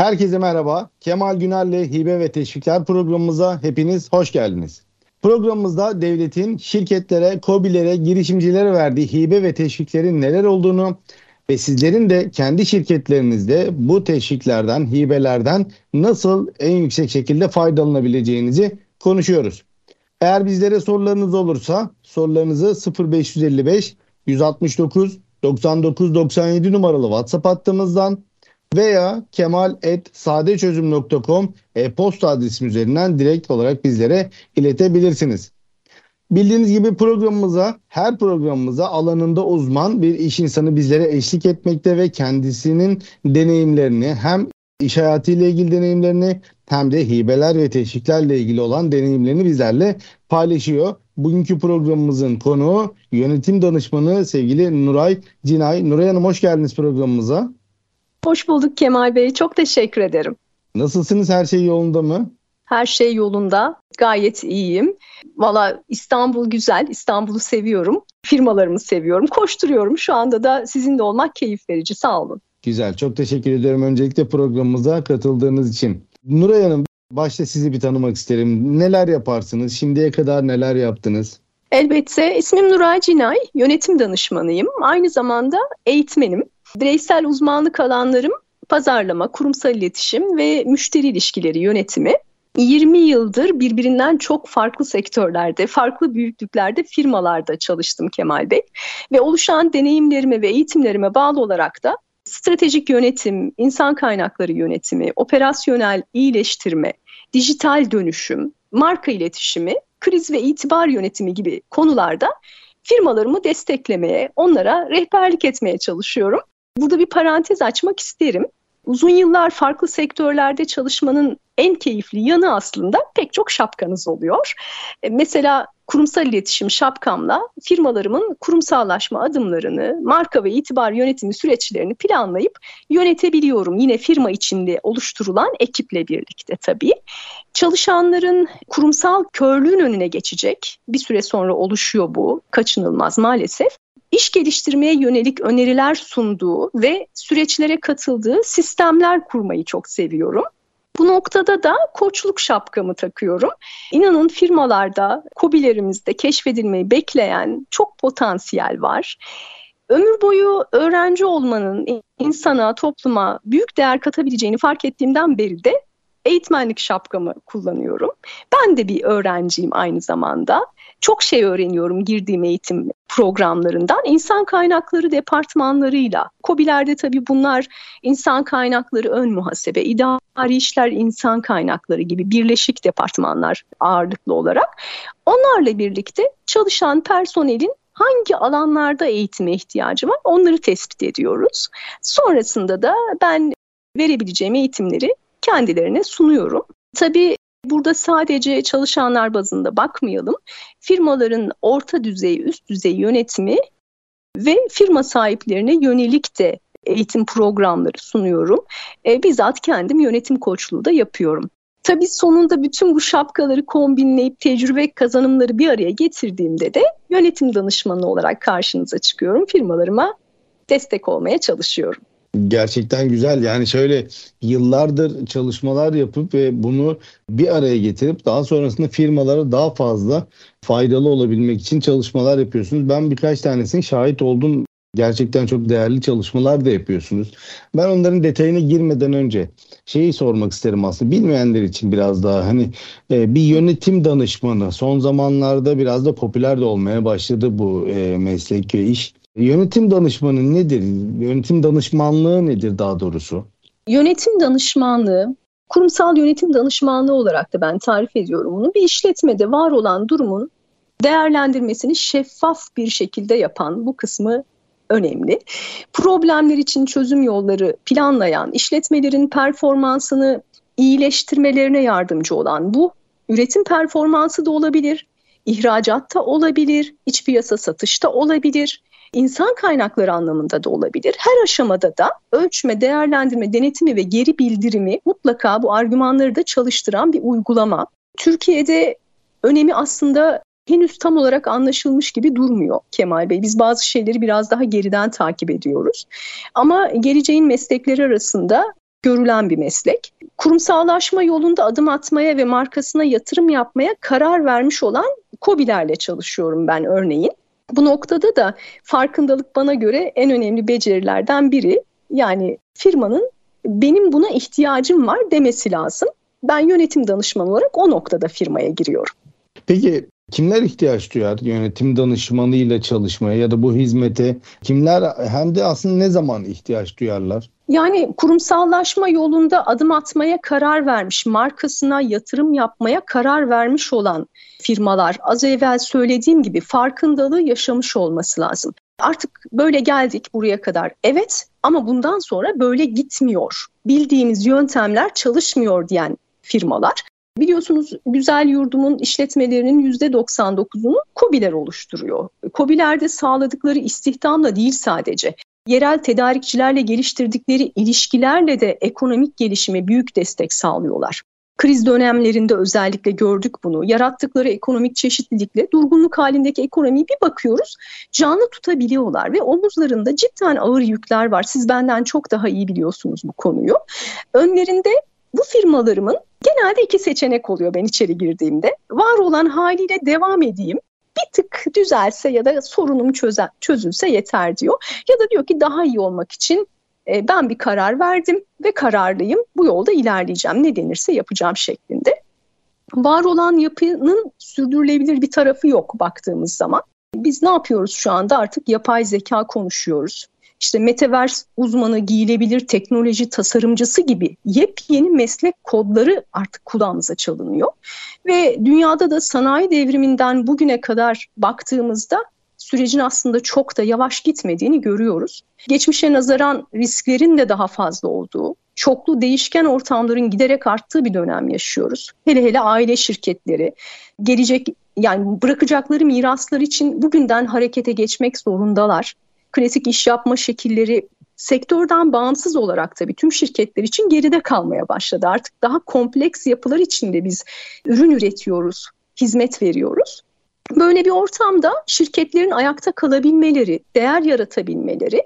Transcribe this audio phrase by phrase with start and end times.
[0.00, 0.90] Herkese merhaba.
[1.00, 4.82] Kemal Güner'le Hibe ve Teşvikler programımıza hepiniz hoş geldiniz.
[5.22, 10.98] Programımızda devletin şirketlere, kobilere, girişimcilere verdiği hibe ve teşviklerin neler olduğunu
[11.50, 19.64] ve sizlerin de kendi şirketlerinizde bu teşviklerden, hibelerden nasıl en yüksek şekilde faydalanabileceğinizi konuşuyoruz.
[20.20, 23.96] Eğer bizlere sorularınız olursa sorularınızı 0555
[24.26, 28.29] 169 99 97 numaralı WhatsApp hattımızdan
[28.76, 35.52] veya kemal.sadeçözüm.com e-posta adresim üzerinden direkt olarak bizlere iletebilirsiniz.
[36.30, 43.02] Bildiğiniz gibi programımıza, her programımıza alanında uzman bir iş insanı bizlere eşlik etmekte ve kendisinin
[43.24, 44.46] deneyimlerini hem
[44.80, 49.96] iş hayatıyla ilgili deneyimlerini hem de hibeler ve teşviklerle ilgili olan deneyimlerini bizlerle
[50.28, 50.94] paylaşıyor.
[51.16, 55.90] Bugünkü programımızın konuğu yönetim danışmanı sevgili Nuray Cinay.
[55.90, 57.59] Nuray Hanım hoş geldiniz programımıza.
[58.24, 59.34] Hoş bulduk Kemal Bey.
[59.34, 60.36] Çok teşekkür ederim.
[60.74, 61.30] Nasılsınız?
[61.30, 62.30] Her şey yolunda mı?
[62.64, 63.80] Her şey yolunda.
[63.98, 64.96] Gayet iyiyim.
[65.36, 66.86] Valla İstanbul güzel.
[66.90, 68.02] İstanbul'u seviyorum.
[68.26, 69.26] Firmalarımı seviyorum.
[69.26, 69.98] Koşturuyorum.
[69.98, 71.94] Şu anda da sizinle olmak keyif verici.
[71.94, 72.40] Sağ olun.
[72.62, 72.96] Güzel.
[72.96, 76.04] Çok teşekkür ediyorum öncelikle programımıza katıldığınız için.
[76.24, 78.78] Nuray Hanım başta sizi bir tanımak isterim.
[78.78, 79.72] Neler yaparsınız?
[79.72, 81.40] Şimdiye kadar neler yaptınız?
[81.72, 82.38] Elbette.
[82.38, 83.36] İsmim Nuray Cinay.
[83.54, 84.68] Yönetim danışmanıyım.
[84.82, 86.42] Aynı zamanda eğitmenim.
[86.76, 88.32] Bireysel uzmanlık alanlarım
[88.68, 92.12] pazarlama, kurumsal iletişim ve müşteri ilişkileri yönetimi.
[92.56, 98.62] 20 yıldır birbirinden çok farklı sektörlerde, farklı büyüklüklerde firmalarda çalıştım Kemal Bey.
[99.12, 106.92] Ve oluşan deneyimlerime ve eğitimlerime bağlı olarak da stratejik yönetim, insan kaynakları yönetimi, operasyonel iyileştirme,
[107.32, 112.28] dijital dönüşüm, marka iletişimi, kriz ve itibar yönetimi gibi konularda
[112.82, 116.40] firmalarımı desteklemeye, onlara rehberlik etmeye çalışıyorum.
[116.76, 118.46] Burada bir parantez açmak isterim.
[118.86, 124.54] Uzun yıllar farklı sektörlerde çalışmanın en keyifli yanı aslında pek çok şapkanız oluyor.
[125.02, 132.58] E, mesela kurumsal iletişim şapkamla firmalarımın kurumsallaşma adımlarını, marka ve itibar yönetimi süreçlerini planlayıp
[132.90, 133.76] yönetebiliyorum.
[133.76, 136.92] Yine firma içinde oluşturulan ekiple birlikte tabii.
[137.54, 140.78] Çalışanların kurumsal körlüğün önüne geçecek.
[140.88, 142.40] Bir süre sonra oluşuyor bu.
[142.50, 143.76] Kaçınılmaz maalesef
[144.12, 150.44] iş geliştirmeye yönelik öneriler sunduğu ve süreçlere katıldığı sistemler kurmayı çok seviyorum.
[150.98, 153.50] Bu noktada da koçluk şapkamı takıyorum.
[153.92, 159.18] İnanın firmalarda, kobilerimizde keşfedilmeyi bekleyen çok potansiyel var.
[159.88, 165.82] Ömür boyu öğrenci olmanın insana, topluma büyük değer katabileceğini fark ettiğimden beri de
[166.24, 168.10] eğitmenlik şapkamı kullanıyorum.
[168.52, 170.66] Ben de bir öğrenciyim aynı zamanda.
[171.00, 174.00] Çok şey öğreniyorum girdiğim eğitim programlarından.
[174.04, 176.30] İnsan kaynakları departmanlarıyla.
[176.44, 177.66] COBİ'lerde tabii bunlar
[178.02, 184.82] insan kaynakları ön muhasebe, idari işler insan kaynakları gibi birleşik departmanlar ağırlıklı olarak.
[185.26, 191.68] Onlarla birlikte çalışan personelin hangi alanlarda eğitime ihtiyacı var onları tespit ediyoruz.
[192.02, 193.52] Sonrasında da ben
[193.96, 196.62] verebileceğim eğitimleri kendilerine sunuyorum.
[196.96, 200.36] Tabii Burada sadece çalışanlar bazında bakmayalım.
[200.80, 203.56] Firmaların orta düzey, üst düzey yönetimi
[204.36, 208.64] ve firma sahiplerine yönelik de eğitim programları sunuyorum.
[209.06, 211.50] E, bizzat kendim yönetim koçluğu da yapıyorum.
[211.82, 218.40] Tabii sonunda bütün bu şapkaları kombinleyip tecrübe kazanımları bir araya getirdiğimde de yönetim danışmanı olarak
[218.40, 219.46] karşınıza çıkıyorum.
[219.46, 220.14] Firmalarıma
[220.70, 222.02] destek olmaya çalışıyorum.
[222.48, 223.42] Gerçekten güzel.
[223.42, 224.06] Yani şöyle
[224.42, 226.98] yıllardır çalışmalar yapıp ve bunu
[227.30, 230.26] bir araya getirip daha sonrasında firmalara daha fazla
[230.62, 232.88] faydalı olabilmek için çalışmalar yapıyorsunuz.
[232.88, 234.64] Ben birkaç tanesini şahit oldum.
[234.94, 237.32] Gerçekten çok değerli çalışmalar da yapıyorsunuz.
[237.76, 239.50] Ben onların detayına girmeden önce
[239.86, 241.10] şeyi sormak isterim aslında.
[241.10, 242.70] Bilmeyenler için biraz daha hani
[243.10, 248.74] e, bir yönetim danışmanı son zamanlarda biraz da popüler de olmaya başladı bu e, meslek
[248.74, 249.19] ve iş.
[249.36, 250.82] Yönetim danışmanı nedir?
[251.20, 253.46] Yönetim danışmanlığı nedir daha doğrusu?
[253.88, 255.36] Yönetim danışmanlığı,
[255.68, 258.74] kurumsal yönetim danışmanlığı olarak da ben tarif ediyorum bunu.
[258.74, 260.50] Bir işletmede var olan durumun
[261.04, 264.44] değerlendirmesini şeffaf bir şekilde yapan bu kısmı
[264.90, 265.40] önemli.
[265.92, 270.42] Problemler için çözüm yolları planlayan, işletmelerin performansını
[270.76, 272.92] iyileştirmelerine yardımcı olan bu
[273.28, 275.06] üretim performansı da olabilir,
[275.46, 278.82] ihracatta olabilir, iç piyasa satışta olabilir,
[279.14, 281.14] insan kaynakları anlamında da olabilir.
[281.18, 287.20] Her aşamada da ölçme, değerlendirme, denetimi ve geri bildirimi mutlaka bu argümanları da çalıştıran bir
[287.22, 287.86] uygulama.
[288.18, 288.98] Türkiye'de
[289.42, 293.42] önemi aslında henüz tam olarak anlaşılmış gibi durmuyor Kemal Bey.
[293.42, 296.04] Biz bazı şeyleri biraz daha geriden takip ediyoruz.
[296.54, 298.64] Ama geleceğin meslekleri arasında
[299.02, 300.12] görülen bir meslek.
[300.38, 305.06] Kurumsallaşma yolunda adım atmaya ve markasına yatırım yapmaya karar vermiş olan
[305.40, 307.32] KOBİ'lerle çalışıyorum ben örneğin.
[307.72, 311.82] Bu noktada da farkındalık bana göre en önemli becerilerden biri.
[312.10, 313.30] Yani firmanın
[313.64, 316.08] benim buna ihtiyacım var demesi lazım.
[316.42, 319.14] Ben yönetim danışmanı olarak o noktada firmaya giriyorum.
[319.66, 324.36] Peki kimler ihtiyaç duyar yönetim danışmanıyla çalışmaya ya da bu hizmete?
[324.62, 327.50] Kimler hem de aslında ne zaman ihtiyaç duyarlar?
[327.70, 334.26] Yani kurumsallaşma yolunda adım atmaya karar vermiş, markasına yatırım yapmaya karar vermiş olan
[334.62, 338.74] firmalar az evvel söylediğim gibi farkındalığı yaşamış olması lazım.
[338.98, 340.92] Artık böyle geldik buraya kadar.
[341.04, 343.66] Evet ama bundan sonra böyle gitmiyor.
[343.86, 347.02] Bildiğimiz yöntemler çalışmıyor diyen firmalar.
[347.38, 352.28] Biliyorsunuz güzel yurdumun işletmelerinin %99'unu KOBİ'ler oluşturuyor.
[352.52, 355.34] KOBİ'lerde sağladıkları istihdamla değil sadece
[355.66, 361.22] yerel tedarikçilerle geliştirdikleri ilişkilerle de ekonomik gelişime büyük destek sağlıyorlar.
[361.60, 363.84] Kriz dönemlerinde özellikle gördük bunu.
[363.84, 367.76] Yarattıkları ekonomik çeşitlilikle durgunluk halindeki ekonomiyi bir bakıyoruz
[368.12, 371.42] canlı tutabiliyorlar ve omuzlarında cidden ağır yükler var.
[371.42, 373.74] Siz benden çok daha iyi biliyorsunuz bu konuyu.
[374.34, 374.90] Önlerinde
[375.34, 378.76] bu firmalarımın genelde iki seçenek oluyor ben içeri girdiğimde.
[378.90, 380.78] Var olan haliyle devam edeyim
[381.16, 385.02] bir tık düzelse ya da sorunum çöze, çözülse yeter diyor.
[385.08, 386.68] Ya da diyor ki daha iyi olmak için
[387.08, 389.40] e, ben bir karar verdim ve kararlıyım.
[389.56, 390.62] Bu yolda ilerleyeceğim.
[390.62, 392.22] Ne denirse yapacağım şeklinde.
[392.94, 396.82] Var olan yapının sürdürülebilir bir tarafı yok baktığımız zaman.
[397.14, 398.38] Biz ne yapıyoruz şu anda?
[398.38, 400.26] Artık yapay zeka konuşuyoruz
[400.60, 407.68] işte metaverse uzmanı, giyilebilir teknoloji tasarımcısı gibi yepyeni meslek kodları artık kulağımıza çalınıyor.
[408.26, 412.24] Ve dünyada da sanayi devriminden bugüne kadar baktığımızda
[412.56, 415.42] sürecin aslında çok da yavaş gitmediğini görüyoruz.
[415.68, 422.10] Geçmişe nazaran risklerin de daha fazla olduğu, çoklu değişken ortamların giderek arttığı bir dönem yaşıyoruz.
[422.24, 423.74] Hele hele aile şirketleri
[424.22, 429.14] gelecek yani bırakacakları miraslar için bugünden harekete geçmek zorundalar
[429.52, 435.26] klasik iş yapma şekilleri sektörden bağımsız olarak tabii tüm şirketler için geride kalmaya başladı.
[435.28, 437.44] Artık daha kompleks yapılar içinde biz
[437.86, 438.88] ürün üretiyoruz,
[439.20, 440.22] hizmet veriyoruz.
[440.76, 445.22] Böyle bir ortamda şirketlerin ayakta kalabilmeleri, değer yaratabilmeleri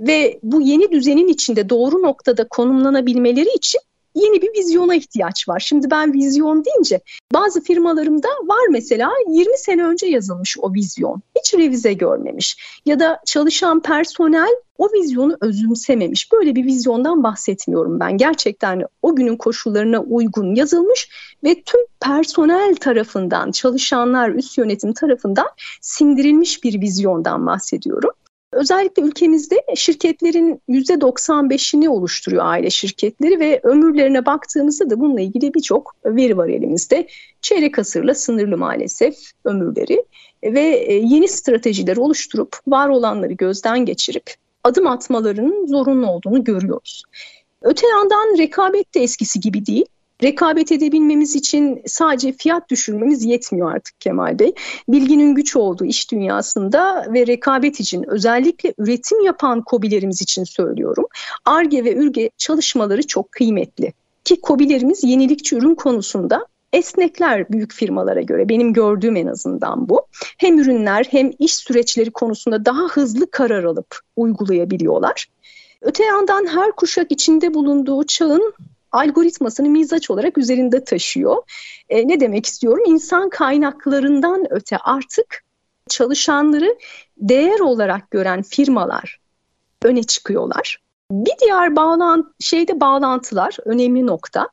[0.00, 3.80] ve bu yeni düzenin içinde doğru noktada konumlanabilmeleri için
[4.22, 5.60] yeni bir vizyona ihtiyaç var.
[5.60, 7.00] Şimdi ben vizyon deyince
[7.34, 11.22] bazı firmalarımda var mesela 20 sene önce yazılmış o vizyon.
[11.38, 16.32] Hiç revize görmemiş ya da çalışan personel o vizyonu özümsememiş.
[16.32, 18.16] Böyle bir vizyondan bahsetmiyorum ben.
[18.16, 21.10] Gerçekten o günün koşullarına uygun yazılmış
[21.44, 25.48] ve tüm personel tarafından, çalışanlar, üst yönetim tarafından
[25.80, 28.10] sindirilmiş bir vizyondan bahsediyorum.
[28.52, 36.36] Özellikle ülkemizde şirketlerin %95'ini oluşturuyor aile şirketleri ve ömürlerine baktığımızda da bununla ilgili birçok veri
[36.36, 37.08] var elimizde.
[37.40, 40.04] Çeyrek asırla sınırlı maalesef ömürleri
[40.44, 47.02] ve e, yeni stratejiler oluşturup var olanları gözden geçirip adım atmalarının zorunlu olduğunu görüyoruz.
[47.62, 49.86] Öte yandan rekabet de eskisi gibi değil
[50.22, 54.54] rekabet edebilmemiz için sadece fiyat düşürmemiz yetmiyor artık Kemal Bey.
[54.88, 61.06] Bilginin güç olduğu iş dünyasında ve rekabet için özellikle üretim yapan kobilerimiz için söylüyorum.
[61.44, 63.92] ARGE ve ÜRGE çalışmaları çok kıymetli.
[64.24, 70.06] Ki kobilerimiz yenilikçi ürün konusunda esnekler büyük firmalara göre benim gördüğüm en azından bu.
[70.38, 75.26] Hem ürünler hem iş süreçleri konusunda daha hızlı karar alıp uygulayabiliyorlar.
[75.80, 78.54] Öte yandan her kuşak içinde bulunduğu çağın
[78.92, 81.36] algoritmasını mizaç olarak üzerinde taşıyor.
[81.88, 82.84] E, ne demek istiyorum?
[82.86, 85.44] İnsan kaynaklarından öte artık
[85.88, 86.76] çalışanları
[87.16, 89.20] değer olarak gören firmalar
[89.82, 90.78] öne çıkıyorlar.
[91.10, 94.48] Bir diğer bağlan şeyde bağlantılar önemli nokta.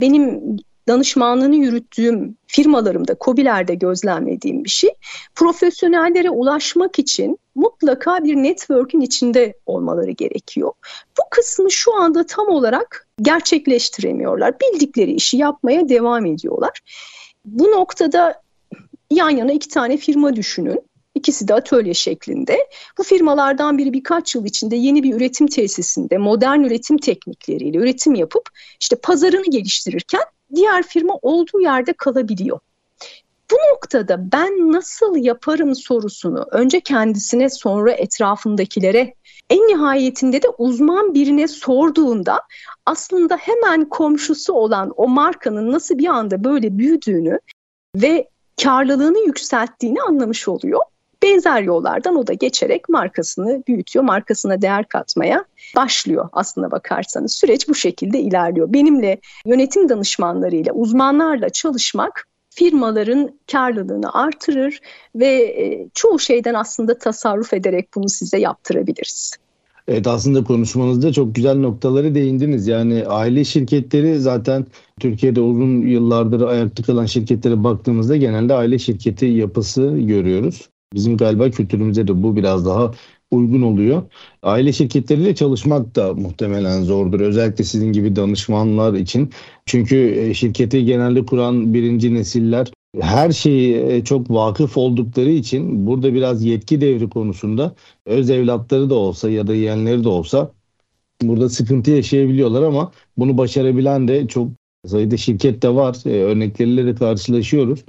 [0.00, 0.56] Benim
[0.88, 4.90] danışmanlığını yürüttüğüm firmalarımda, COBİ'lerde gözlemlediğim bir şey.
[5.34, 10.72] Profesyonellere ulaşmak için mutlaka bir network'ün içinde olmaları gerekiyor.
[11.18, 14.54] Bu kısmı şu anda tam olarak gerçekleştiremiyorlar.
[14.60, 16.80] Bildikleri işi yapmaya devam ediyorlar.
[17.44, 18.42] Bu noktada
[19.10, 20.87] yan yana iki tane firma düşünün.
[21.18, 22.68] İkisi de atölye şeklinde.
[22.98, 28.48] Bu firmalardan biri birkaç yıl içinde yeni bir üretim tesisinde modern üretim teknikleriyle üretim yapıp
[28.80, 30.22] işte pazarını geliştirirken
[30.54, 32.58] diğer firma olduğu yerde kalabiliyor.
[33.50, 39.14] Bu noktada ben nasıl yaparım sorusunu önce kendisine sonra etrafındakilere
[39.50, 42.40] en nihayetinde de uzman birine sorduğunda
[42.86, 47.40] aslında hemen komşusu olan o markanın nasıl bir anda böyle büyüdüğünü
[47.96, 48.28] ve
[48.62, 50.80] karlılığını yükselttiğini anlamış oluyor.
[51.22, 55.44] Benzer yollardan o da geçerek markasını büyütüyor, markasına değer katmaya
[55.76, 57.34] başlıyor aslında bakarsanız.
[57.34, 58.72] Süreç bu şekilde ilerliyor.
[58.72, 64.80] Benimle yönetim danışmanlarıyla, uzmanlarla çalışmak firmaların karlılığını artırır
[65.14, 69.36] ve e, çoğu şeyden aslında tasarruf ederek bunu size yaptırabiliriz.
[69.88, 72.66] Evet aslında konuşmanızda çok güzel noktaları değindiniz.
[72.66, 74.66] Yani aile şirketleri zaten
[75.00, 80.68] Türkiye'de uzun yıllardır ayakta kalan şirketlere baktığımızda genelde aile şirketi yapısı görüyoruz.
[80.94, 82.92] Bizim galiba kültürümüze de bu biraz daha
[83.30, 84.02] uygun oluyor.
[84.42, 87.20] Aile şirketleriyle çalışmak da muhtemelen zordur.
[87.20, 89.30] Özellikle sizin gibi danışmanlar için.
[89.66, 96.14] Çünkü e, şirketi genelde kuran birinci nesiller her şeyi e, çok vakıf oldukları için burada
[96.14, 97.74] biraz yetki devri konusunda
[98.06, 100.52] öz evlatları da olsa ya da yeğenleri de olsa
[101.22, 104.48] burada sıkıntı yaşayabiliyorlar ama bunu başarabilen de çok
[104.86, 105.96] sayıda şirket de var.
[106.06, 107.84] E, örnekleriyle de karşılaşıyoruz.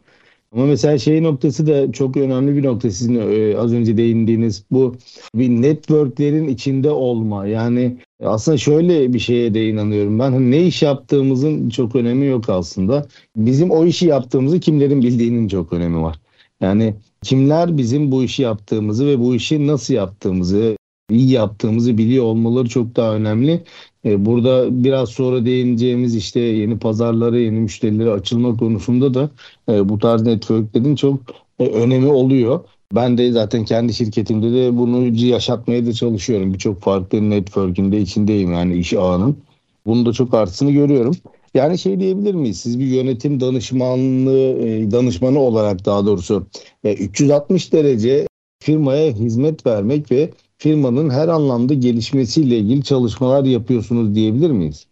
[0.51, 4.95] Ama mesela şey noktası da çok önemli bir nokta sizin e, az önce değindiğiniz bu
[5.35, 7.47] bir networklerin içinde olma.
[7.47, 10.31] Yani aslında şöyle bir şeye de inanıyorum ben.
[10.31, 13.07] Hani ne iş yaptığımızın çok önemi yok aslında.
[13.35, 16.19] Bizim o işi yaptığımızı kimlerin bildiğinin çok önemi var.
[16.61, 20.77] Yani kimler bizim bu işi yaptığımızı ve bu işi nasıl yaptığımızı,
[21.09, 23.63] iyi yaptığımızı biliyor olmaları çok daha önemli.
[24.05, 29.29] E, burada biraz sonra değineceğimiz işte yeni pazarları, yeni müşterilere açılma konusunda da
[29.69, 31.19] e, bu tarz networklerin çok
[31.59, 32.59] e, önemi oluyor.
[32.95, 36.53] Ben de zaten kendi şirketimde de bunu yaşatmaya da çalışıyorum.
[36.53, 39.37] Birçok farklı network'ün de içindeyim yani iş ağının.
[39.85, 41.15] Bunu da çok artısını görüyorum.
[41.53, 42.59] Yani şey diyebilir miyiz?
[42.59, 46.47] Siz bir yönetim danışmanlığı, danışmanı olarak daha doğrusu
[46.83, 48.27] 360 derece
[48.59, 50.29] firmaya hizmet vermek ve
[50.59, 54.85] firmanın her anlamda gelişmesiyle ilgili çalışmalar yapıyorsunuz diyebilir miyiz?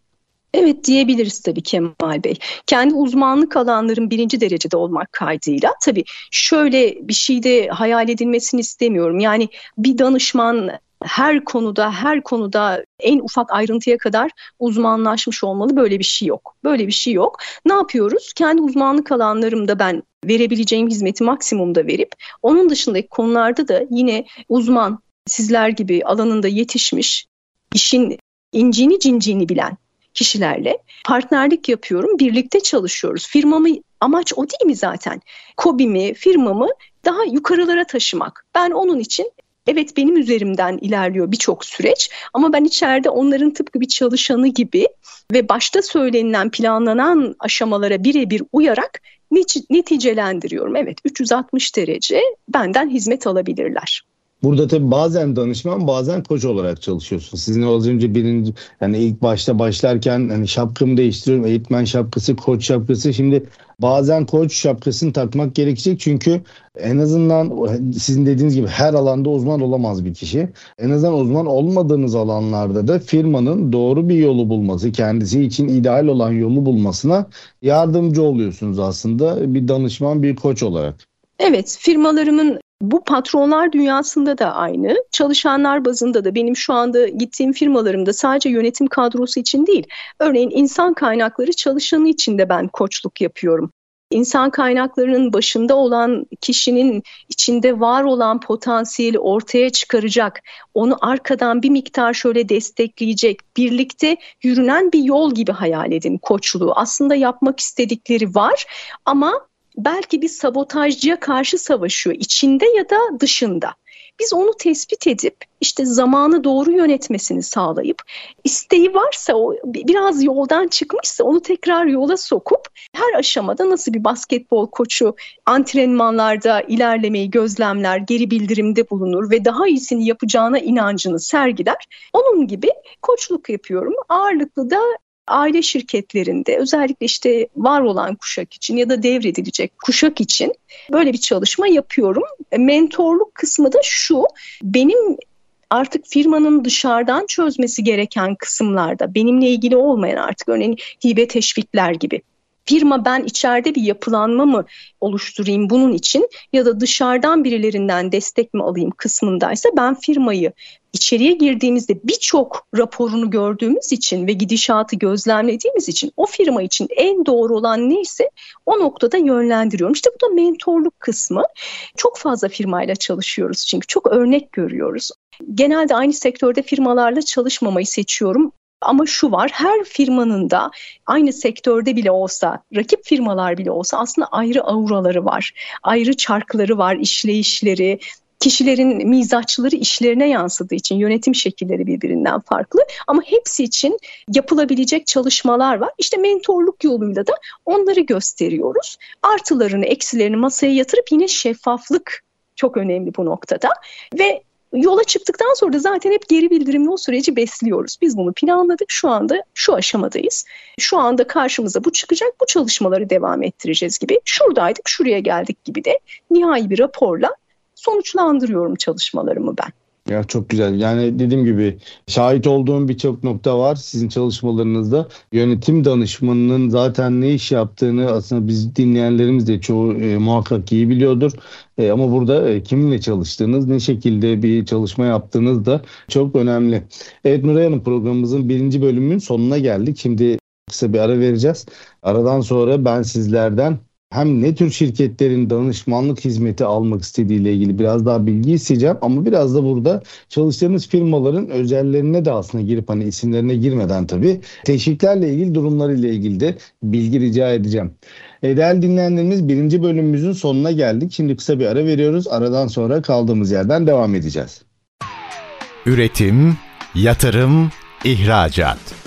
[0.53, 2.36] Evet diyebiliriz tabii Kemal Bey.
[2.67, 9.19] Kendi uzmanlık alanların birinci derecede olmak kaydıyla tabii şöyle bir şey de hayal edilmesini istemiyorum.
[9.19, 10.69] Yani bir danışman
[11.03, 16.55] her konuda her konuda en ufak ayrıntıya kadar uzmanlaşmış olmalı böyle bir şey yok.
[16.63, 17.39] Böyle bir şey yok.
[17.65, 18.33] Ne yapıyoruz?
[18.33, 25.69] Kendi uzmanlık alanlarımda ben verebileceğim hizmeti maksimumda verip onun dışındaki konularda da yine uzman sizler
[25.69, 27.25] gibi alanında yetişmiş,
[27.74, 28.17] işin
[28.51, 29.77] incini cinciğini bilen
[30.13, 32.19] kişilerle partnerlik yapıyorum.
[32.19, 33.27] Birlikte çalışıyoruz.
[33.27, 33.69] Firmamı
[34.01, 35.22] amaç o değil mi zaten?
[35.57, 36.67] Kobimi, firmamı
[37.05, 38.46] daha yukarılara taşımak.
[38.55, 39.31] Ben onun için
[39.67, 44.88] evet benim üzerimden ilerliyor birçok süreç ama ben içeride onların tıpkı bir çalışanı gibi
[45.34, 49.01] ve başta söylenilen planlanan aşamalara birebir uyarak
[49.69, 50.75] neticelendiriyorum.
[50.75, 54.03] Evet 360 derece benden hizmet alabilirler.
[54.44, 57.38] Burada tabii bazen danışman bazen koç olarak çalışıyorsun.
[57.38, 61.46] Sizin az önce birinci yani ilk başta başlarken hani şapkamı değiştiriyorum.
[61.46, 63.13] Eğitmen şapkası, koç şapkası.
[63.13, 63.44] Şimdi
[63.82, 66.00] bazen koç şapkasını takmak gerekecek.
[66.00, 66.41] Çünkü
[66.79, 70.50] en azından sizin dediğiniz gibi her alanda uzman olamaz bir kişi.
[70.79, 76.32] En azından uzman olmadığınız alanlarda da firmanın doğru bir yolu bulması, kendisi için ideal olan
[76.32, 77.25] yolu bulmasına
[77.62, 80.96] yardımcı oluyorsunuz aslında bir danışman, bir koç olarak.
[81.39, 88.13] Evet, firmalarımın bu patronlar dünyasında da aynı, çalışanlar bazında da benim şu anda gittiğim firmalarımda
[88.13, 89.88] sadece yönetim kadrosu için değil,
[90.19, 93.72] örneğin insan kaynakları çalışanı için de ben koçluk yapıyorum.
[94.12, 100.41] İnsan kaynaklarının başında olan kişinin içinde var olan potansiyeli ortaya çıkaracak,
[100.74, 106.74] onu arkadan bir miktar şöyle destekleyecek, birlikte yürünen bir yol gibi hayal edin koçluğu.
[106.75, 108.65] Aslında yapmak istedikleri var
[109.05, 113.74] ama belki bir sabotajcıya karşı savaşıyor içinde ya da dışında.
[114.19, 118.01] Biz onu tespit edip işte zamanı doğru yönetmesini sağlayıp
[118.43, 124.67] isteği varsa o biraz yoldan çıkmışsa onu tekrar yola sokup her aşamada nasıl bir basketbol
[124.67, 125.15] koçu
[125.46, 131.88] antrenmanlarda ilerlemeyi gözlemler, geri bildirimde bulunur ve daha iyisini yapacağına inancını sergiler.
[132.13, 132.69] Onun gibi
[133.01, 133.93] koçluk yapıyorum.
[134.10, 134.79] Ağırlıklı da
[135.27, 140.53] aile şirketlerinde özellikle işte var olan kuşak için ya da devredilecek kuşak için
[140.91, 142.24] böyle bir çalışma yapıyorum.
[142.51, 144.24] E, mentorluk kısmı da şu,
[144.63, 145.17] benim
[145.69, 152.22] artık firmanın dışarıdan çözmesi gereken kısımlarda benimle ilgili olmayan artık örneğin hibe teşvikler gibi
[152.67, 154.65] firma ben içeride bir yapılanma mı
[155.01, 160.51] oluşturayım bunun için ya da dışarıdan birilerinden destek mi alayım kısmındaysa ben firmayı
[160.94, 167.56] içeriye girdiğimizde birçok raporunu gördüğümüz için ve gidişatı gözlemlediğimiz için o firma için en doğru
[167.56, 168.29] olan neyse
[168.65, 169.94] o noktada yönlendiriyorum.
[169.94, 171.44] İşte bu da mentorluk kısmı.
[171.98, 175.12] Çok fazla firmayla çalışıyoruz çünkü çok örnek görüyoruz.
[175.53, 178.51] Genelde aynı sektörde firmalarla çalışmamayı seçiyorum.
[178.82, 180.72] Ama şu var her firmanın da
[181.06, 185.51] aynı sektörde bile olsa, rakip firmalar bile olsa aslında ayrı auraları var.
[185.84, 188.00] Ayrı çarkları var, işleyişleri,
[188.39, 194.00] kişilerin mizaçları işlerine yansıdığı için yönetim şekilleri birbirinden farklı ama hepsi için
[194.34, 195.89] yapılabilecek çalışmalar var.
[195.98, 197.34] İşte mentorluk yoluyla da
[197.65, 198.98] onları gösteriyoruz.
[199.24, 202.24] Artılarını, eksilerini masaya yatırıp yine şeffaflık
[202.56, 203.70] çok önemli bu noktada
[204.20, 204.41] ve
[204.74, 207.98] yola çıktıktan sonra da zaten hep geri bildirimli o süreci besliyoruz.
[208.01, 208.91] Biz bunu planladık.
[208.91, 210.46] Şu anda şu aşamadayız.
[210.79, 212.29] Şu anda karşımıza bu çıkacak.
[212.41, 214.20] Bu çalışmaları devam ettireceğiz gibi.
[214.25, 216.00] Şuradaydık, şuraya geldik gibi de
[216.32, 217.29] nihai bir raporla
[217.77, 219.72] sonuçlandırıyorum çalışmalarımı ben.
[220.10, 220.79] Ya çok güzel.
[220.79, 225.07] Yani dediğim gibi şahit olduğum birçok nokta var sizin çalışmalarınızda.
[225.31, 231.31] Yönetim danışmanının zaten ne iş yaptığını aslında biz dinleyenlerimiz de çoğu e, muhakkak iyi biliyordur.
[231.77, 236.84] E, ama burada e, kiminle çalıştığınız, ne şekilde bir çalışma yaptığınız da çok önemli.
[237.25, 239.98] Evet Nuray Hanım programımızın birinci bölümünün sonuna geldik.
[239.98, 240.38] Şimdi
[240.69, 241.65] kısa bir ara vereceğiz.
[242.03, 248.27] Aradan sonra ben sizlerden hem ne tür şirketlerin danışmanlık hizmeti almak istediğiyle ilgili biraz daha
[248.27, 254.07] bilgi isteyeceğim ama biraz da burada çalıştığınız firmaların özellerine de aslında girip hani isimlerine girmeden
[254.07, 257.91] tabii teşviklerle ilgili durumlarıyla ilgili de bilgi rica edeceğim.
[258.43, 261.11] E, değerli dinleyenlerimiz birinci bölümümüzün sonuna geldik.
[261.11, 262.27] Şimdi kısa bir ara veriyoruz.
[262.27, 264.61] Aradan sonra kaldığımız yerden devam edeceğiz.
[265.85, 266.57] Üretim,
[266.95, 267.71] yatırım,
[268.05, 269.06] ihracat.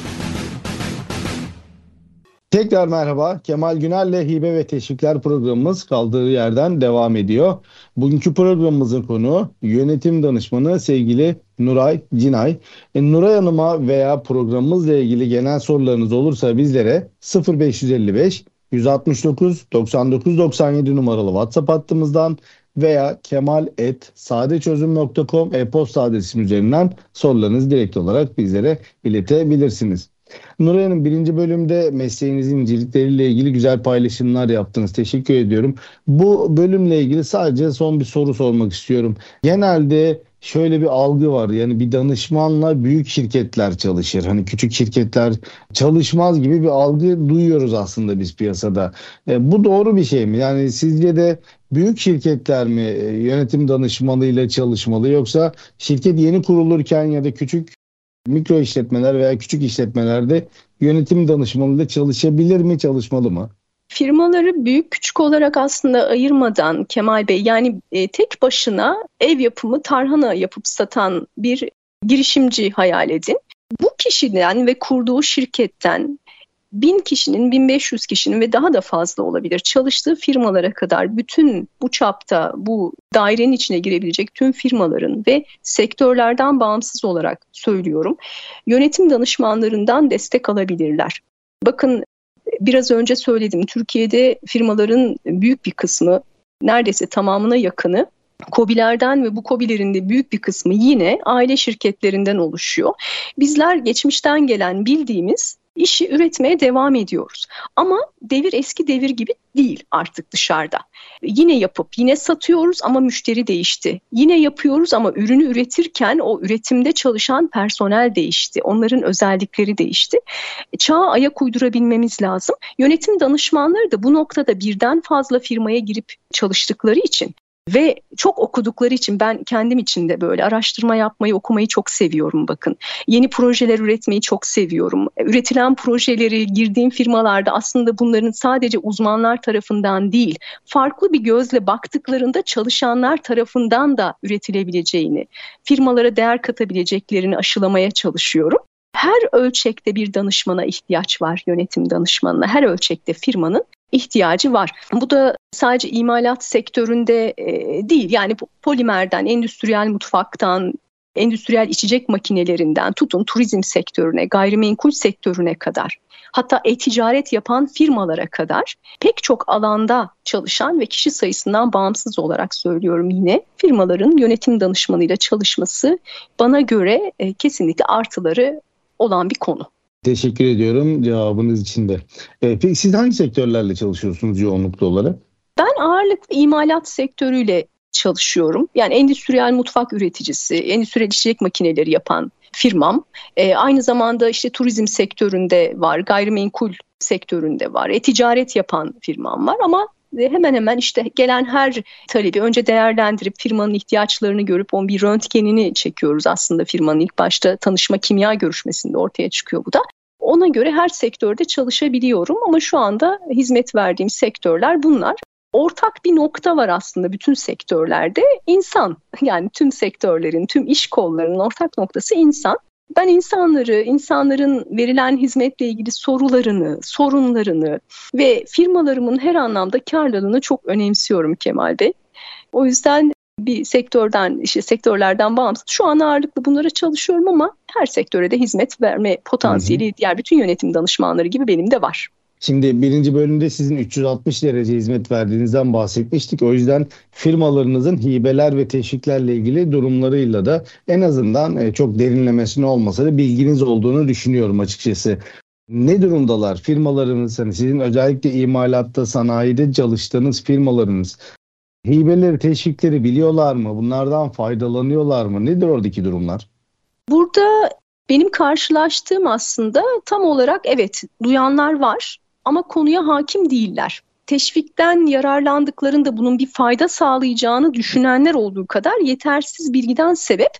[2.51, 3.39] Tekrar merhaba.
[3.43, 7.57] Kemal Güner'le Hibe ve Teşvikler programımız kaldığı yerden devam ediyor.
[7.97, 12.57] Bugünkü programımızın konu yönetim danışmanı sevgili Nuray Cinay.
[12.95, 17.09] E, Nuray Hanım'a veya programımızla ilgili genel sorularınız olursa bizlere
[17.47, 22.37] 0555 169 99 97 numaralı WhatsApp hattımızdan
[22.77, 30.10] veya kemal.sadeçözüm.com e-posta adresim üzerinden sorularınızı direkt olarak bizlere iletebilirsiniz.
[30.59, 34.93] Nuray Hanım birinci bölümde mesleğinizin incelikleriyle ilgili güzel paylaşımlar yaptınız.
[34.93, 35.75] Teşekkür ediyorum.
[36.07, 39.17] Bu bölümle ilgili sadece son bir soru sormak istiyorum.
[39.43, 41.49] Genelde şöyle bir algı var.
[41.49, 44.25] Yani bir danışmanla büyük şirketler çalışır.
[44.25, 45.33] Hani küçük şirketler
[45.73, 48.93] çalışmaz gibi bir algı duyuyoruz aslında biz piyasada.
[49.29, 50.37] E, bu doğru bir şey mi?
[50.37, 51.39] Yani sizce de
[51.71, 57.80] büyük şirketler mi e, yönetim danışmanıyla çalışmalı yoksa şirket yeni kurulurken ya da küçük
[58.27, 60.47] mikro işletmeler veya küçük işletmelerde
[60.81, 63.49] yönetim danışmanıyla çalışabilir mi, çalışmalı mı?
[63.87, 70.33] Firmaları büyük küçük olarak aslında ayırmadan Kemal Bey yani e, tek başına ev yapımı tarhana
[70.33, 71.69] yapıp satan bir
[72.07, 73.39] girişimci hayal edin.
[73.81, 76.19] Bu kişiden ve kurduğu şirketten
[76.73, 82.53] bin kişinin, 1500 kişinin ve daha da fazla olabilir çalıştığı firmalara kadar bütün bu çapta
[82.57, 88.17] bu dairenin içine girebilecek tüm firmaların ve sektörlerden bağımsız olarak söylüyorum
[88.67, 91.21] yönetim danışmanlarından destek alabilirler.
[91.65, 92.03] Bakın
[92.61, 96.21] biraz önce söyledim Türkiye'de firmaların büyük bir kısmı
[96.61, 98.07] neredeyse tamamına yakını
[98.51, 102.93] Kobilerden ve bu kobilerin de büyük bir kısmı yine aile şirketlerinden oluşuyor.
[103.39, 107.45] Bizler geçmişten gelen bildiğimiz işi üretmeye devam ediyoruz.
[107.75, 110.79] Ama devir eski devir gibi değil artık dışarıda.
[111.21, 114.01] Yine yapıp yine satıyoruz ama müşteri değişti.
[114.11, 118.61] Yine yapıyoruz ama ürünü üretirken o üretimde çalışan personel değişti.
[118.63, 120.17] Onların özellikleri değişti.
[120.79, 122.55] Çağa ayak uydurabilmemiz lazım.
[122.77, 127.35] Yönetim danışmanları da bu noktada birden fazla firmaya girip çalıştıkları için
[127.73, 132.77] ve çok okudukları için ben kendim için de böyle araştırma yapmayı, okumayı çok seviyorum bakın.
[133.07, 135.07] Yeni projeler üretmeyi çok seviyorum.
[135.19, 143.17] Üretilen projeleri girdiğim firmalarda aslında bunların sadece uzmanlar tarafından değil, farklı bir gözle baktıklarında çalışanlar
[143.17, 145.27] tarafından da üretilebileceğini,
[145.63, 148.59] firmalara değer katabileceklerini aşılamaya çalışıyorum
[149.01, 152.47] her ölçekte bir danışmana ihtiyaç var yönetim danışmanına.
[152.47, 154.71] Her ölçekte firmanın ihtiyacı var.
[154.93, 160.73] Bu da sadece imalat sektöründe e, değil yani polimerden, endüstriyel mutfaktan,
[161.15, 165.97] endüstriyel içecek makinelerinden tutun turizm sektörüne, gayrimenkul sektörüne kadar
[166.31, 173.09] hatta e-ticaret yapan firmalara kadar pek çok alanda çalışan ve kişi sayısından bağımsız olarak söylüyorum
[173.09, 175.99] yine firmaların yönetim danışmanıyla çalışması
[176.39, 178.61] bana göre e, kesinlikle artıları
[178.99, 179.71] olan bir konu.
[180.05, 181.99] Teşekkür ediyorum cevabınız için de.
[182.41, 185.15] E, peki siz hangi sektörlerle çalışıyorsunuz yoğunluklu olarak?
[185.57, 188.67] Ben ağırlıklı imalat sektörüyle çalışıyorum.
[188.75, 193.03] Yani endüstriyel mutfak üreticisi, endüstriyel içecek makineleri yapan firmam.
[193.37, 199.87] E, aynı zamanda işte turizm sektöründe var, gayrimenkul sektöründe var, e-ticaret yapan firmam var ama
[200.17, 201.75] hemen hemen işte gelen her
[202.07, 207.97] talebi önce değerlendirip firmanın ihtiyaçlarını görüp onun bir röntgenini çekiyoruz aslında firmanın ilk başta tanışma
[207.97, 209.79] kimya görüşmesinde ortaya çıkıyor bu da.
[210.19, 215.15] Ona göre her sektörde çalışabiliyorum ama şu anda hizmet verdiğim sektörler bunlar
[215.53, 218.21] ortak bir nokta var aslında bütün sektörlerde.
[218.47, 222.57] insan yani tüm sektörlerin, tüm iş kollarının ortak noktası insan.
[222.97, 227.79] Ben insanları, insanların verilen hizmetle ilgili sorularını, sorunlarını
[228.13, 231.93] ve firmalarımın her anlamda karlılığını çok önemsiyorum Kemal Bey.
[232.51, 238.31] O yüzden bir sektörden, işte sektörlerden bağımsız şu an ağırlıklı bunlara çalışıyorum ama her sektöre
[238.31, 239.97] de hizmet verme potansiyeli hı hı.
[239.97, 242.09] diğer bütün yönetim danışmanları gibi benim de var.
[242.43, 246.41] Şimdi birinci bölümde sizin 360 derece hizmet verdiğinizden bahsetmiştik.
[246.41, 253.05] O yüzden firmalarınızın hibeler ve teşviklerle ilgili durumlarıyla da en azından e, çok derinlemesine olmasa
[253.05, 255.17] da bilginiz olduğunu düşünüyorum açıkçası.
[255.69, 257.39] Ne durumdalar firmalarınız?
[257.39, 261.17] Hani sizin özellikle imalatta, sanayide çalıştığınız firmalarınız
[261.87, 263.75] hibeleri, teşvikleri biliyorlar mı?
[263.75, 265.45] Bunlardan faydalanıyorlar mı?
[265.45, 266.49] Nedir oradaki durumlar?
[267.09, 267.69] Burada
[268.09, 274.01] benim karşılaştığım aslında tam olarak evet duyanlar var ama konuya hakim değiller.
[274.27, 280.51] Teşvikten yararlandıklarında bunun bir fayda sağlayacağını düşünenler olduğu kadar yetersiz bilgiden sebep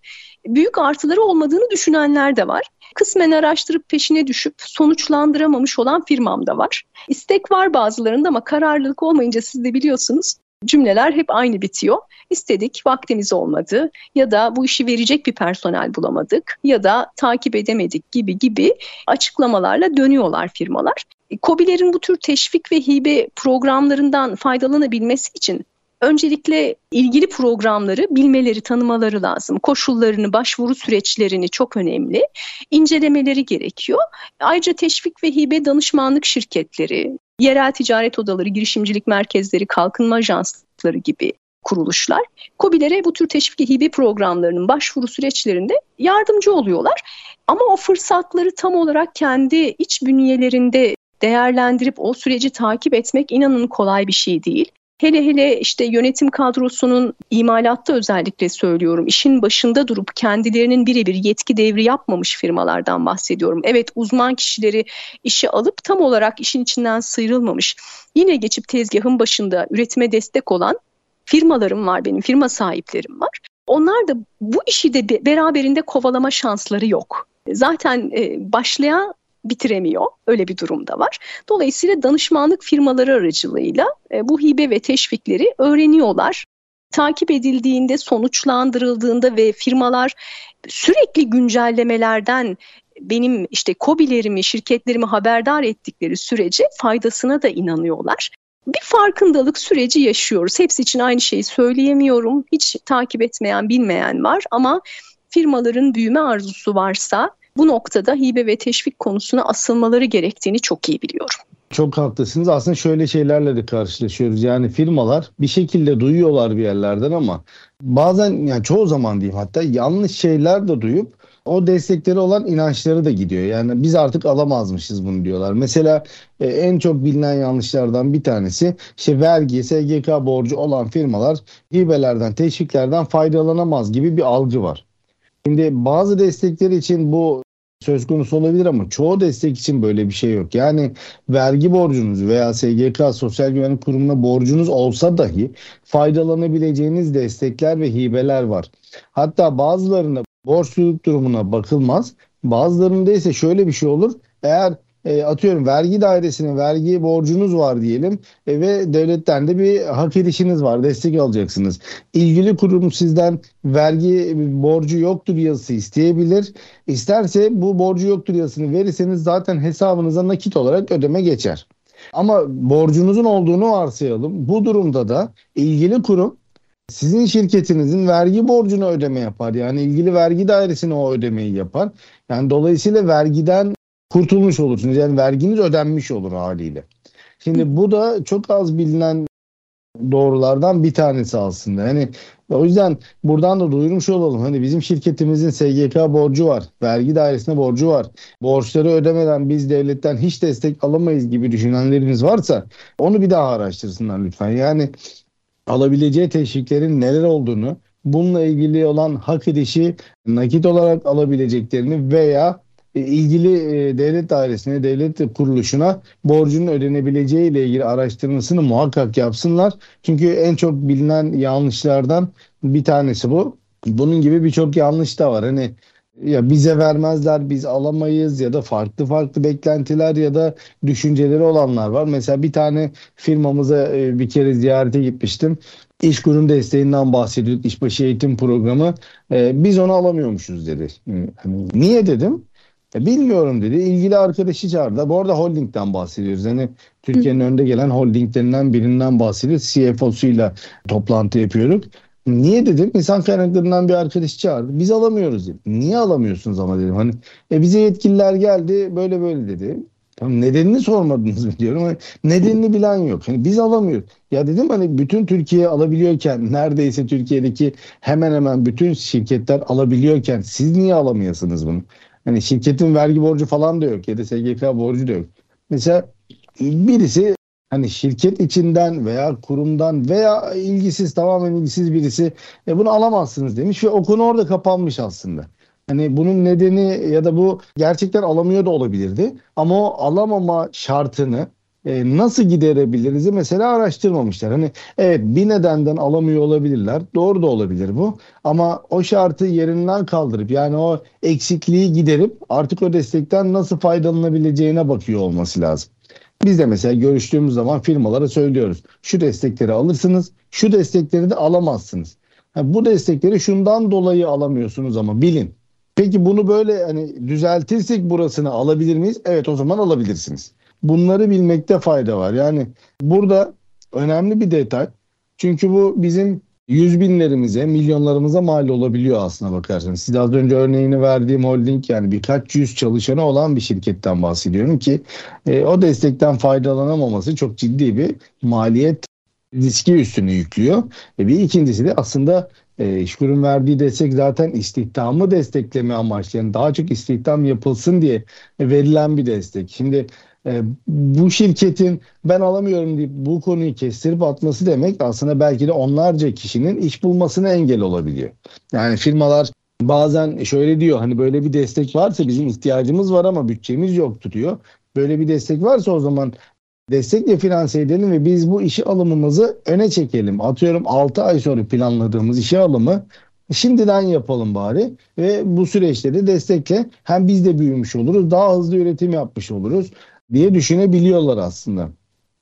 [0.46, 2.64] büyük artıları olmadığını düşünenler de var.
[2.96, 6.84] Kısmen araştırıp peşine düşüp sonuçlandıramamış olan firmam da var.
[7.08, 11.98] İstek var bazılarında ama kararlılık olmayınca siz de biliyorsunuz cümleler hep aynı bitiyor.
[12.30, 18.12] İstedik, vaktimiz olmadı ya da bu işi verecek bir personel bulamadık ya da takip edemedik
[18.12, 18.76] gibi gibi
[19.08, 21.04] açıklamalarla dönüyorlar firmalar.
[21.42, 25.66] COBİ'lerin bu tür teşvik ve hibe programlarından faydalanabilmesi için
[26.02, 29.60] öncelikle ilgili programları bilmeleri, tanımaları lazım.
[29.60, 32.28] Koşullarını, başvuru süreçlerini çok önemli.
[32.72, 34.00] incelemeleri gerekiyor.
[34.40, 42.22] Ayrıca teşvik ve hibe danışmanlık şirketleri, yerel ticaret odaları, girişimcilik merkezleri, kalkınma ajansları gibi kuruluşlar
[42.60, 47.02] COBİ'lere bu tür teşvik hibe programlarının başvuru süreçlerinde yardımcı oluyorlar.
[47.48, 54.08] Ama o fırsatları tam olarak kendi iç bünyelerinde değerlendirip o süreci takip etmek inanın kolay
[54.08, 54.72] bir şey değil.
[54.98, 61.84] Hele hele işte yönetim kadrosunun imalatta özellikle söylüyorum işin başında durup kendilerinin birebir yetki devri
[61.84, 63.62] yapmamış firmalardan bahsediyorum.
[63.64, 64.86] Evet uzman kişileri
[65.24, 67.76] işe alıp tam olarak işin içinden sıyrılmamış
[68.16, 70.80] yine geçip tezgahın başında üretime destek olan
[71.26, 73.40] firmalarım var benim firma sahiplerim var.
[73.68, 77.28] Onlar da bu işi de beraberinde kovalama şansları yok.
[77.52, 79.14] Zaten e, başlayan
[79.46, 80.06] bitiremiyor.
[80.28, 81.20] Öyle bir durumda var.
[81.50, 86.46] Dolayısıyla danışmanlık firmaları aracılığıyla e, bu hibe ve teşvikleri öğreniyorlar.
[86.92, 90.14] Takip edildiğinde, sonuçlandırıldığında ve firmalar
[90.68, 92.58] sürekli güncellemelerden
[93.02, 98.30] benim işte kobilerimi, şirketlerimi haberdar ettikleri sürece faydasına da inanıyorlar.
[98.68, 100.60] Bir farkındalık süreci yaşıyoruz.
[100.60, 102.44] Hepsi için aynı şeyi söyleyemiyorum.
[102.52, 104.82] Hiç takip etmeyen, bilmeyen var ama
[105.30, 111.40] firmaların büyüme arzusu varsa bu noktada hibe ve teşvik konusuna asılmaları gerektiğini çok iyi biliyorum.
[111.70, 112.48] Çok haklısınız.
[112.48, 114.44] Aslında şöyle şeylerle de karşılaşıyoruz.
[114.44, 117.44] Yani firmalar bir şekilde duyuyorlar bir yerlerden ama
[117.82, 123.12] bazen yani çoğu zaman diyeyim hatta yanlış şeyler de duyup o destekleri olan inançları da
[123.12, 123.44] gidiyor.
[123.44, 125.54] Yani biz artık alamazmışız bunu diyorlar.
[125.54, 126.04] Mesela
[126.40, 131.40] e, en çok bilinen yanlışlardan bir tanesi işte vergi, SGK borcu olan firmalar
[131.74, 134.86] hibelerden, teşviklerden faydalanamaz gibi bir algı var.
[135.46, 137.44] Şimdi bazı destekler için bu
[137.82, 140.56] söz konusu olabilir ama çoğu destek için böyle bir şey yok.
[140.56, 140.92] Yani
[141.30, 145.52] vergi borcunuz veya SGK Sosyal Güvenlik Kurumu'na borcunuz olsa dahi
[145.84, 148.72] faydalanabileceğiniz destekler ve hibeler var.
[149.12, 152.14] Hatta bazılarında borçluluk durumuna bakılmaz.
[152.44, 154.14] Bazılarında ise şöyle bir şey olur.
[154.44, 154.74] Eğer
[155.06, 160.64] e, atıyorum vergi dairesine vergi borcunuz var diyelim e, ve devletten de bir hak edişiniz
[160.64, 161.80] var destek alacaksınız.
[162.14, 166.54] İlgili kurum sizden vergi borcu yoktur yazısı isteyebilir.
[166.88, 171.68] İsterse bu borcu yoktur yazısını verirseniz zaten hesabınıza nakit olarak ödeme geçer.
[172.14, 174.48] Ama borcunuzun olduğunu varsayalım.
[174.48, 176.38] Bu durumda da ilgili kurum
[176.90, 179.54] sizin şirketinizin vergi borcunu ödeme yapar.
[179.54, 181.90] Yani ilgili vergi dairesine o ödemeyi yapar.
[182.30, 183.74] Yani dolayısıyla vergiden
[184.12, 184.98] kurtulmuş olursunuz.
[184.98, 186.84] Yani verginiz ödenmiş olur haliyle.
[187.40, 189.28] Şimdi bu da çok az bilinen
[190.12, 191.82] doğrulardan bir tanesi aslında.
[191.82, 192.10] Yani
[192.50, 194.42] o yüzden buradan da duyurmuş olalım.
[194.42, 196.64] Hani bizim şirketimizin SGK borcu var.
[196.82, 198.08] Vergi dairesine borcu var.
[198.42, 202.66] Borçları ödemeden biz devletten hiç destek alamayız gibi düşünenleriniz varsa
[203.00, 204.50] onu bir daha araştırsınlar lütfen.
[204.50, 204.90] Yani
[205.68, 209.96] alabileceği teşviklerin neler olduğunu, bununla ilgili olan hak edişi
[210.26, 212.60] nakit olarak alabileceklerini veya
[212.96, 219.74] ilgili e, devlet dairesine, devlet kuruluşuna borcunun ödenebileceği ile ilgili araştırmasını muhakkak yapsınlar.
[220.04, 222.30] Çünkü en çok bilinen yanlışlardan
[222.64, 223.58] bir tanesi bu.
[223.86, 225.46] Bunun gibi birçok yanlış da var.
[225.46, 225.72] Hani
[226.24, 232.06] ya bize vermezler, biz alamayız ya da farklı farklı beklentiler ya da düşünceleri olanlar var.
[232.06, 235.58] Mesela bir tane firmamıza e, bir kere ziyarete gitmiştim.
[236.02, 238.96] İş kurum desteğinden bahsediyorduk, işbaşı eğitim programı.
[239.32, 240.88] Biz onu alamıyormuşuz dedi.
[241.36, 242.46] Hani niye dedim?
[242.96, 243.76] E, bilmiyorum dedi.
[243.76, 245.10] İlgili arkadaşı çağırdı.
[245.10, 246.46] Bu arada holdingden bahsediyoruz.
[246.46, 246.70] Yani
[247.04, 249.74] Türkiye'nin önde gelen holdinglerinden birinden bahsediyoruz.
[249.74, 250.54] CFO'suyla
[250.88, 251.82] toplantı yapıyoruz.
[252.28, 252.92] Niye dedim?
[252.94, 254.80] İnsan kaynaklarından bir arkadaş çağırdı.
[254.80, 255.60] Biz alamıyoruz dedim.
[255.66, 256.96] Niye alamıyorsunuz ama dedim.
[256.96, 257.12] Hani
[257.52, 259.80] e bize yetkililer geldi böyle böyle dedi.
[260.16, 261.84] Tamam nedenini sormadınız mı diyorum.
[261.84, 263.28] Hani nedenini bilen yok.
[263.28, 264.10] Hani biz alamıyoruz.
[264.32, 270.94] Ya dedim hani bütün Türkiye alabiliyorken neredeyse Türkiye'deki hemen hemen bütün şirketler alabiliyorken siz niye
[270.94, 271.84] alamıyorsunuz bunu?
[272.26, 275.26] Hani şirketin vergi borcu falan da yok ya da SGK borcu da yok.
[275.70, 276.10] Mesela
[276.60, 277.36] birisi
[277.70, 282.34] hani şirket içinden veya kurumdan veya ilgisiz tamamen ilgisiz birisi
[282.68, 285.46] e, bunu alamazsınız demiş ve o konu orada kapanmış aslında.
[285.90, 291.48] Hani bunun nedeni ya da bu gerçekten alamıyor da olabilirdi ama o alamama şartını
[291.86, 294.52] e, nasıl giderebiliriz mesela araştırmamışlar.
[294.52, 297.02] Hani evet bir nedenden alamıyor olabilirler.
[297.16, 298.18] Doğru da olabilir bu.
[298.44, 305.20] Ama o şartı yerinden kaldırıp yani o eksikliği giderip artık o destekten nasıl faydalanabileceğine bakıyor
[305.20, 305.90] olması lazım.
[306.44, 308.84] Biz de mesela görüştüğümüz zaman firmalara söylüyoruz.
[309.02, 312.18] Şu destekleri alırsınız, şu destekleri de alamazsınız.
[312.56, 315.54] Yani bu destekleri şundan dolayı alamıyorsunuz ama bilin.
[315.96, 319.22] Peki bunu böyle hani düzeltirsek burasını alabilir miyiz?
[319.26, 320.52] Evet o zaman alabilirsiniz.
[320.84, 322.34] Bunları bilmekte fayda var.
[322.34, 322.68] Yani
[323.02, 323.54] burada
[323.94, 324.88] önemli bir detay.
[325.38, 330.02] Çünkü bu bizim yüz binlerimize, milyonlarımıza mal olabiliyor aslına bakarsanız.
[330.02, 335.02] Size az önce örneğini verdiğim holding yani birkaç yüz çalışanı olan bir şirketten bahsediyorum ki
[335.46, 339.06] e, o destekten faydalanamaması çok ciddi bir maliyet
[339.54, 340.84] riski üstüne yüklüyor.
[341.20, 346.40] E, bir ikincisi de aslında e, İşkur'un verdiği destek zaten istihdamı destekleme amaçlı.
[346.40, 348.24] Yani daha çok istihdam yapılsın diye
[348.60, 349.70] verilen bir destek.
[349.70, 350.08] Şimdi
[350.46, 356.34] e, bu şirketin ben alamıyorum deyip bu konuyu kestirip atması demek aslında belki de onlarca
[356.34, 358.30] kişinin iş bulmasına engel olabiliyor.
[358.74, 359.52] Yani firmalar
[359.82, 364.58] bazen şöyle diyor hani böyle bir destek varsa bizim ihtiyacımız var ama bütçemiz yok diyor.
[364.96, 366.34] Böyle bir destek varsa o zaman
[366.92, 370.42] destekle finanse edelim ve biz bu işi alımımızı öne çekelim.
[370.42, 373.06] Atıyorum 6 ay sonra planladığımız işe alımı
[373.54, 378.76] şimdiden yapalım bari ve bu süreçte de destekle hem biz de büyümüş oluruz, daha hızlı
[378.76, 379.92] üretim yapmış oluruz
[380.34, 381.90] diye düşünebiliyorlar aslında.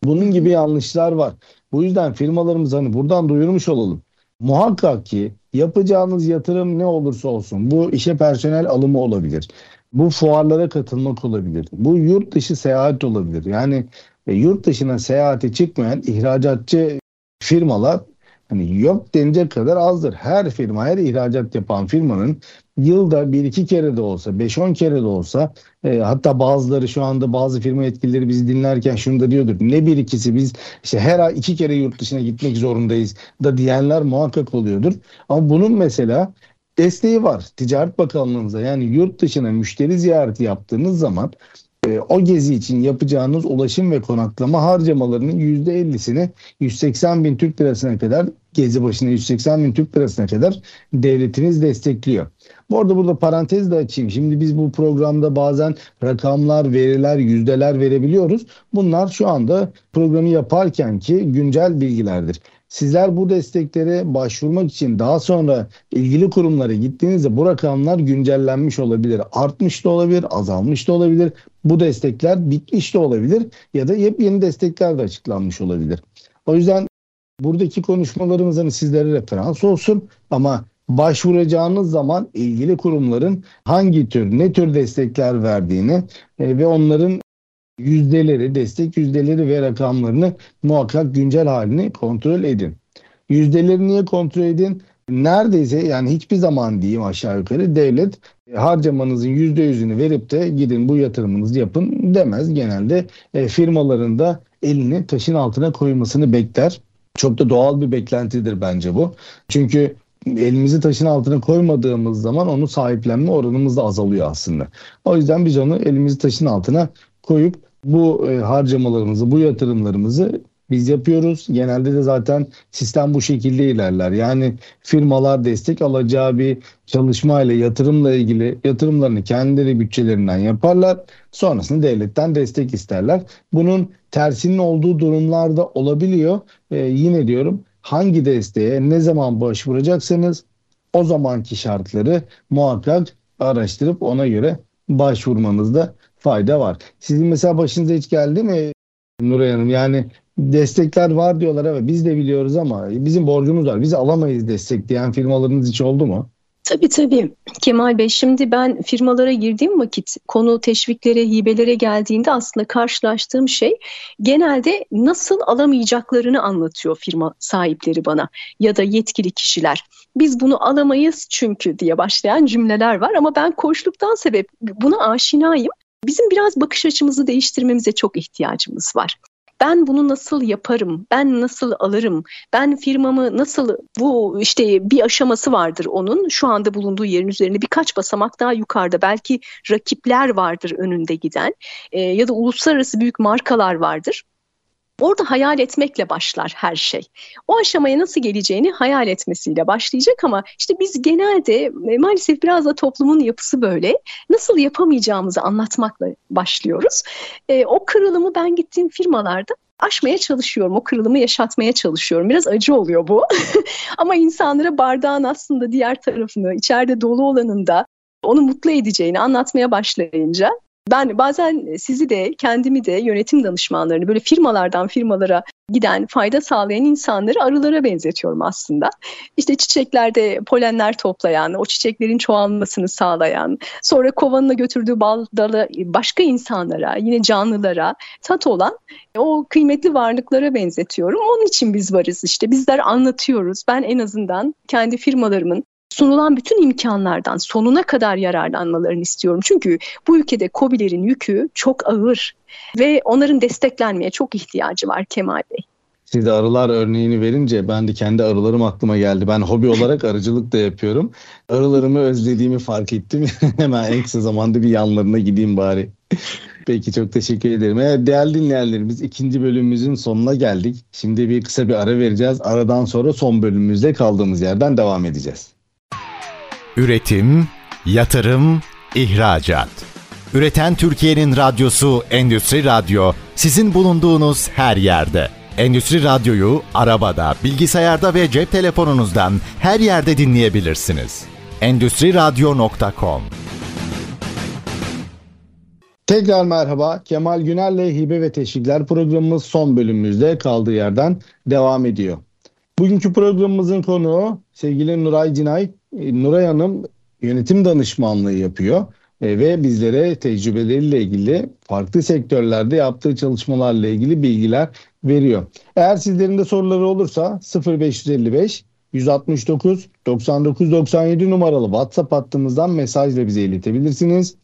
[0.03, 1.33] Bunun gibi yanlışlar var.
[1.71, 4.01] Bu yüzden firmalarımız hani buradan duyurmuş olalım.
[4.39, 9.47] Muhakkak ki yapacağınız yatırım ne olursa olsun bu işe personel alımı olabilir.
[9.93, 11.67] Bu fuarlara katılmak olabilir.
[11.71, 13.45] Bu yurt dışı seyahat olabilir.
[13.45, 13.85] Yani
[14.27, 16.99] e, yurt dışına seyahate çıkmayan ihracatçı
[17.39, 18.01] firmalar
[18.49, 20.13] hani yok denecek kadar azdır.
[20.13, 22.41] Her firma, her ihracat yapan firmanın
[22.83, 27.03] yılda bir iki kere de olsa, beş on kere de olsa e, hatta bazıları şu
[27.03, 29.55] anda bazı firma yetkilileri bizi dinlerken şunu da diyordur.
[29.59, 34.01] Ne bir ikisi biz işte her ay iki kere yurt dışına gitmek zorundayız da diyenler
[34.01, 34.93] muhakkak oluyordur.
[35.29, 36.33] Ama bunun mesela
[36.77, 38.61] desteği var Ticaret Bakanlığımıza.
[38.61, 41.31] Yani yurt dışına müşteri ziyareti yaptığınız zaman
[41.87, 48.27] e, o gezi için yapacağınız ulaşım ve konaklama harcamalarının %50'sini 180 bin Türk lirasına kadar
[48.53, 50.59] gezi başına 180 bin Türk lirasına kadar
[50.93, 52.27] devletiniz destekliyor.
[52.69, 54.11] Bu arada burada parantez de açayım.
[54.11, 58.45] Şimdi biz bu programda bazen rakamlar, veriler, yüzdeler verebiliyoruz.
[58.73, 62.39] Bunlar şu anda programı yaparken ki güncel bilgilerdir.
[62.69, 69.21] Sizler bu desteklere başvurmak için daha sonra ilgili kurumlara gittiğinizde bu rakamlar güncellenmiş olabilir.
[69.31, 71.33] Artmış da olabilir, azalmış da olabilir.
[71.63, 76.03] Bu destekler bitmiş de olabilir ya da yepyeni destekler de açıklanmış olabilir.
[76.45, 76.87] O yüzden
[77.39, 84.73] buradaki konuşmalarımız hani sizlere referans olsun ama başvuracağınız zaman ilgili kurumların hangi tür, ne tür
[84.73, 86.03] destekler verdiğini
[86.39, 87.21] e, ve onların
[87.79, 92.75] yüzdeleri, destek yüzdeleri ve rakamlarını muhakkak güncel halini kontrol edin.
[93.29, 94.81] Yüzdeleri niye kontrol edin?
[95.09, 98.19] Neredeyse yani hiçbir zaman diyeyim aşağı yukarı devlet
[98.53, 102.53] e, harcamanızın %100'ünü verip de gidin bu yatırımınızı yapın demez.
[102.53, 106.81] Genelde e, firmaların da elini taşın altına koymasını bekler.
[107.15, 109.13] Çok da doğal bir beklentidir bence bu.
[109.47, 109.95] Çünkü
[110.27, 114.67] elimizi taşın altına koymadığımız zaman onu sahiplenme oranımız da azalıyor aslında.
[115.05, 116.89] O yüzden biz onu elimizi taşın altına
[117.23, 121.47] koyup bu e, harcamalarımızı, bu yatırımlarımızı biz yapıyoruz.
[121.51, 124.11] Genelde de zaten sistem bu şekilde ilerler.
[124.11, 130.99] Yani firmalar destek alacağı bir çalışmayla, yatırımla ilgili yatırımlarını kendileri bütçelerinden yaparlar.
[131.31, 133.21] Sonrasında devletten destek isterler.
[133.53, 136.39] Bunun tersinin olduğu durumlarda olabiliyor.
[136.71, 140.45] Ee, yine diyorum hangi desteğe ne zaman başvuracaksanız
[140.93, 143.07] o zamanki şartları muhakkak
[143.39, 146.77] araştırıp ona göre başvurmanızda fayda var.
[146.99, 148.71] Sizin mesela başınıza hiç geldi mi
[149.21, 149.69] Nuray Hanım?
[149.69, 150.05] Yani
[150.37, 153.81] destekler var diyorlar evet biz de biliyoruz ama bizim borcumuz var.
[153.81, 156.29] Biz alamayız destek diyen firmalarınız hiç oldu mu?
[156.63, 163.49] Tabii tabii Kemal Bey şimdi ben firmalara girdiğim vakit konu teşviklere, hibelere geldiğinde aslında karşılaştığım
[163.49, 163.77] şey
[164.21, 168.29] genelde nasıl alamayacaklarını anlatıyor firma sahipleri bana
[168.59, 169.83] ya da yetkili kişiler.
[170.15, 175.71] Biz bunu alamayız çünkü diye başlayan cümleler var ama ben koşluktan sebep buna aşinayım.
[176.05, 179.15] Bizim biraz bakış açımızı değiştirmemize çok ihtiyacımız var.
[179.61, 185.85] Ben bunu nasıl yaparım, ben nasıl alırım, ben firmamı nasıl bu işte bir aşaması vardır
[185.85, 186.27] onun.
[186.27, 189.01] Şu anda bulunduğu yerin üzerinde birkaç basamak daha yukarıda.
[189.01, 189.39] Belki
[189.71, 191.53] rakipler vardır önünde giden
[191.91, 194.23] e, ya da uluslararası büyük markalar vardır.
[194.99, 197.01] Orada hayal etmekle başlar her şey.
[197.47, 202.75] O aşamaya nasıl geleceğini hayal etmesiyle başlayacak ama işte biz genelde e, maalesef biraz da
[202.75, 203.93] toplumun yapısı böyle.
[204.29, 207.03] Nasıl yapamayacağımızı anlatmakla başlıyoruz.
[207.49, 210.75] E, o kırılımı ben gittiğim firmalarda aşmaya çalışıyorum.
[210.75, 212.29] O kırılımı yaşatmaya çalışıyorum.
[212.29, 213.23] Biraz acı oluyor bu.
[213.97, 217.85] Ama insanlara bardağın aslında diğer tarafını, içeride dolu olanında
[218.23, 220.51] onu mutlu edeceğini anlatmaya başlayınca
[220.91, 227.43] ben bazen sizi de kendimi de yönetim danışmanlarını böyle firmalardan firmalara giden fayda sağlayan insanları
[227.43, 228.89] arılara benzetiyorum aslında.
[229.37, 236.95] İşte çiçeklerde polenler toplayan, o çiçeklerin çoğalmasını sağlayan, sonra kovanına götürdüğü bal dalı başka insanlara,
[236.95, 238.77] yine canlılara tat olan
[239.17, 241.19] o kıymetli varlıklara benzetiyorum.
[241.19, 242.51] Onun için biz varız işte.
[242.51, 243.63] Bizler anlatıyoruz.
[243.67, 249.39] Ben en azından kendi firmalarımın sunulan bütün imkanlardan sonuna kadar yararlanmalarını istiyorum.
[249.43, 252.35] Çünkü bu ülkede COBİ'lerin yükü çok ağır
[252.79, 255.65] ve onların desteklenmeye çok ihtiyacı var Kemal Bey.
[256.05, 259.27] Siz arılar örneğini verince ben de kendi arılarım aklıma geldi.
[259.27, 261.11] Ben hobi olarak arıcılık da yapıyorum.
[261.49, 263.25] Arılarımı özlediğimi fark ettim.
[263.57, 265.89] Hemen en kısa zamanda bir yanlarına gideyim bari.
[266.65, 267.79] Peki çok teşekkür ederim.
[267.79, 270.85] Evet, değerli dinleyenlerimiz ikinci bölümümüzün sonuna geldik.
[270.91, 272.41] Şimdi bir kısa bir ara vereceğiz.
[272.41, 275.58] Aradan sonra son bölümümüzde kaldığımız yerden devam edeceğiz.
[276.77, 277.47] Üretim,
[277.85, 278.61] yatırım,
[278.95, 279.69] ihracat.
[280.33, 285.29] Üreten Türkiye'nin radyosu Endüstri Radyo sizin bulunduğunuz her yerde.
[285.57, 291.23] Endüstri Radyo'yu arabada, bilgisayarda ve cep telefonunuzdan her yerde dinleyebilirsiniz.
[291.61, 293.21] Endüstri Radyo.com
[296.07, 297.03] Tekrar merhaba.
[297.05, 302.17] Kemal Güner'le Hibe ve Teşvikler programımız son bölümümüzde kaldığı yerden devam ediyor.
[302.79, 305.69] Bugünkü programımızın konuğu sevgili Nuray Cinay.
[305.97, 306.83] E, Nuray Hanım
[307.21, 308.85] yönetim danışmanlığı yapıyor
[309.21, 314.69] e, ve bizlere tecrübeleriyle ilgili farklı sektörlerde yaptığı çalışmalarla ilgili bilgiler
[315.03, 315.45] veriyor.
[315.75, 324.35] Eğer sizlerin de soruları olursa 0555 169 99 97 numaralı WhatsApp hattımızdan mesajla bize iletebilirsiniz.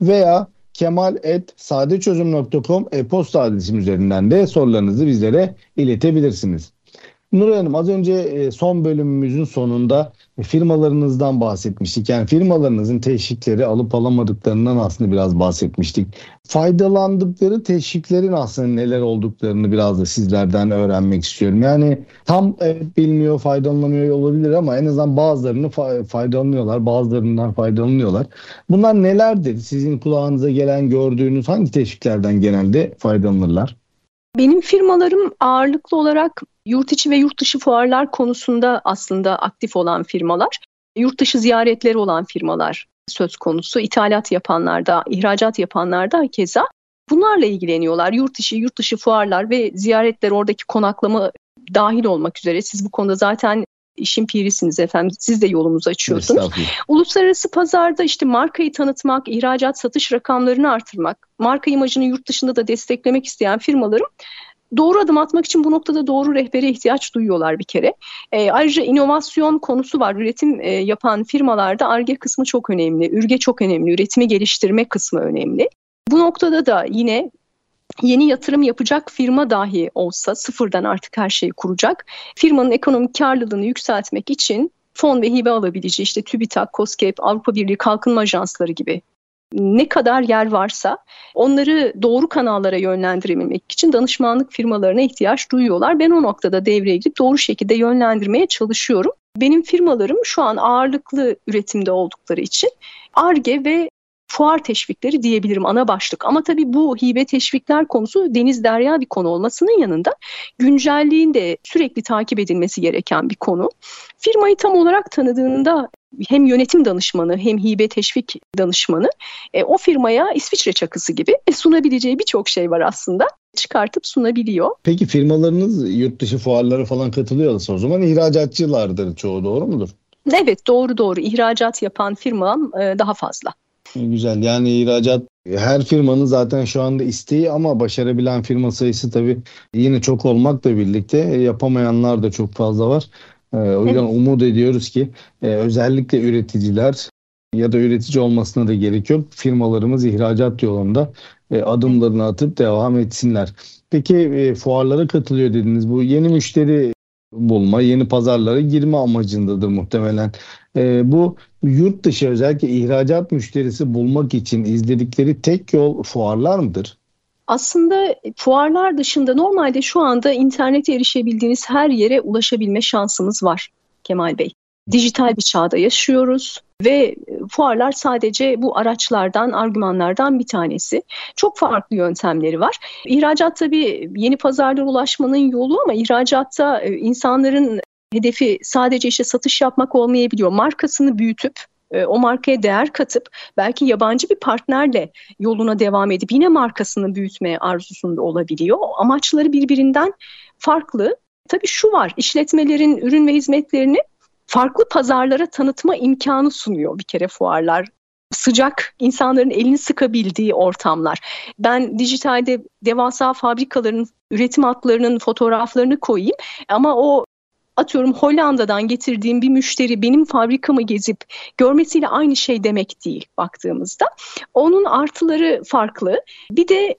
[0.00, 6.72] Veya kemal.sadeçözüm.com e-posta adresim üzerinden de sorularınızı bizlere iletebilirsiniz.
[7.34, 12.08] Nur Hanım az önce e, son bölümümüzün sonunda firmalarınızdan bahsetmiştik.
[12.08, 16.06] Yani firmalarınızın teşvikleri alıp alamadıklarından aslında biraz bahsetmiştik.
[16.48, 21.62] Faydalandıkları teşviklerin aslında neler olduklarını biraz da sizlerden öğrenmek istiyorum.
[21.62, 25.70] Yani tam evet bilmiyor, faydalanamıyor olabilir ama en azından bazılarını
[26.04, 28.26] faydalanıyorlar, bazılarından faydalanıyorlar.
[28.70, 29.58] Bunlar nelerdir?
[29.58, 33.76] Sizin kulağınıza gelen, gördüğünüz hangi teşviklerden genelde faydalanırlar?
[34.38, 40.58] Benim firmalarım ağırlıklı olarak yurt içi ve yurt dışı fuarlar konusunda aslında aktif olan firmalar,
[40.96, 43.80] yurt dışı ziyaretleri olan firmalar söz konusu.
[43.80, 46.66] İthalat yapanlar da, ihracat yapanlar da keza
[47.10, 48.12] bunlarla ilgileniyorlar.
[48.12, 51.32] Yurt içi, yurt dışı fuarlar ve ziyaretler oradaki konaklama
[51.74, 52.62] dahil olmak üzere.
[52.62, 53.64] Siz bu konuda zaten
[53.96, 55.16] işin pirisiniz efendim.
[55.18, 56.50] Siz de yolumuzu açıyorsunuz.
[56.88, 63.26] Uluslararası pazarda işte markayı tanıtmak, ihracat satış rakamlarını artırmak, marka imajını yurt dışında da desteklemek
[63.26, 64.06] isteyen firmalarım
[64.76, 67.94] doğru adım atmak için bu noktada doğru rehbere ihtiyaç duyuyorlar bir kere.
[68.32, 70.14] E, ayrıca inovasyon konusu var.
[70.14, 75.68] Üretim e, yapan firmalarda ARGE kısmı çok önemli, ürge çok önemli, üretimi geliştirme kısmı önemli.
[76.10, 77.30] Bu noktada da yine
[78.02, 82.06] yeni yatırım yapacak firma dahi olsa sıfırdan artık her şeyi kuracak.
[82.36, 88.20] Firmanın ekonomik karlılığını yükseltmek için fon ve hibe alabileceği işte TÜBİTAK, COSGAP, Avrupa Birliği Kalkınma
[88.20, 89.02] Ajansları gibi
[89.52, 90.98] ne kadar yer varsa
[91.34, 95.98] onları doğru kanallara yönlendirebilmek için danışmanlık firmalarına ihtiyaç duyuyorlar.
[95.98, 99.12] Ben o noktada devreye girip doğru şekilde yönlendirmeye çalışıyorum.
[99.36, 102.70] Benim firmalarım şu an ağırlıklı üretimde oldukları için
[103.14, 103.90] ARGE ve
[104.28, 106.24] fuar teşvikleri diyebilirim ana başlık.
[106.24, 110.14] Ama tabii bu hibe teşvikler konusu deniz derya bir konu olmasının yanında
[110.58, 113.70] güncelliğin de sürekli takip edilmesi gereken bir konu.
[114.18, 115.88] Firmayı tam olarak tanıdığında
[116.28, 119.08] hem yönetim danışmanı hem hibe teşvik danışmanı
[119.54, 124.70] e, o firmaya İsviçre çakısı gibi e, sunabileceği birçok şey var aslında çıkartıp sunabiliyor.
[124.82, 129.88] Peki firmalarınız yurt dışı fuarlara falan katılıyorsa o zaman ihracatçılardır çoğu doğru mudur?
[130.34, 133.50] Evet doğru doğru ihracat yapan firmam e, daha fazla.
[133.94, 139.38] Güzel yani ihracat her firmanın zaten şu anda isteği ama başarabilen firma sayısı tabii
[139.74, 143.04] yine çok olmakla birlikte yapamayanlar da çok fazla var.
[143.54, 144.14] Ee, o yüzden evet.
[144.16, 145.10] umut ediyoruz ki
[145.42, 147.08] e, özellikle üreticiler
[147.54, 149.26] ya da üretici olmasına da gerek yok.
[149.30, 151.12] Firmalarımız ihracat yolunda
[151.50, 153.52] e, adımlarını atıp devam etsinler.
[153.90, 155.90] Peki e, fuarlara katılıyor dediniz.
[155.90, 156.92] Bu yeni müşteri
[157.32, 160.32] bulma, yeni pazarlara girme amacındadır muhtemelen.
[160.76, 166.98] E, bu yurt dışı özellikle ihracat müşterisi bulmak için izledikleri tek yol fuarlar mıdır?
[167.46, 173.70] Aslında fuarlar dışında normalde şu anda internete erişebildiğiniz her yere ulaşabilme şansımız var
[174.04, 174.52] Kemal Bey.
[174.90, 177.16] Dijital bir çağda yaşıyoruz ve
[177.50, 181.02] fuarlar sadece bu araçlardan, argümanlardan bir tanesi.
[181.36, 182.78] Çok farklı yöntemleri var.
[183.06, 187.80] İhracat tabii yeni pazarlara ulaşmanın yolu ama ihracatta e, insanların
[188.12, 190.50] hedefi sadece işte satış yapmak olmayabiliyor.
[190.50, 196.48] Markasını büyütüp e, o markaya değer katıp belki yabancı bir partnerle yoluna devam edip yine
[196.48, 198.78] markasını büyütmeye arzusunda olabiliyor.
[198.98, 200.12] Amaçları birbirinden
[200.58, 201.16] farklı.
[201.48, 203.98] Tabii şu var, işletmelerin ürün ve hizmetlerini
[204.46, 207.86] farklı pazarlara tanıtma imkanı sunuyor bir kere fuarlar
[208.32, 211.18] sıcak, insanların elini sıkabildiği ortamlar.
[211.58, 216.36] Ben dijitalde devasa fabrikaların üretim hatlarının fotoğraflarını koyayım
[216.68, 217.24] ama o
[217.76, 221.24] atıyorum Hollanda'dan getirdiğim bir müşteri benim fabrikamı gezip
[221.56, 224.06] görmesiyle aynı şey demek değil baktığımızda.
[224.54, 226.22] Onun artıları farklı.
[226.50, 226.96] Bir de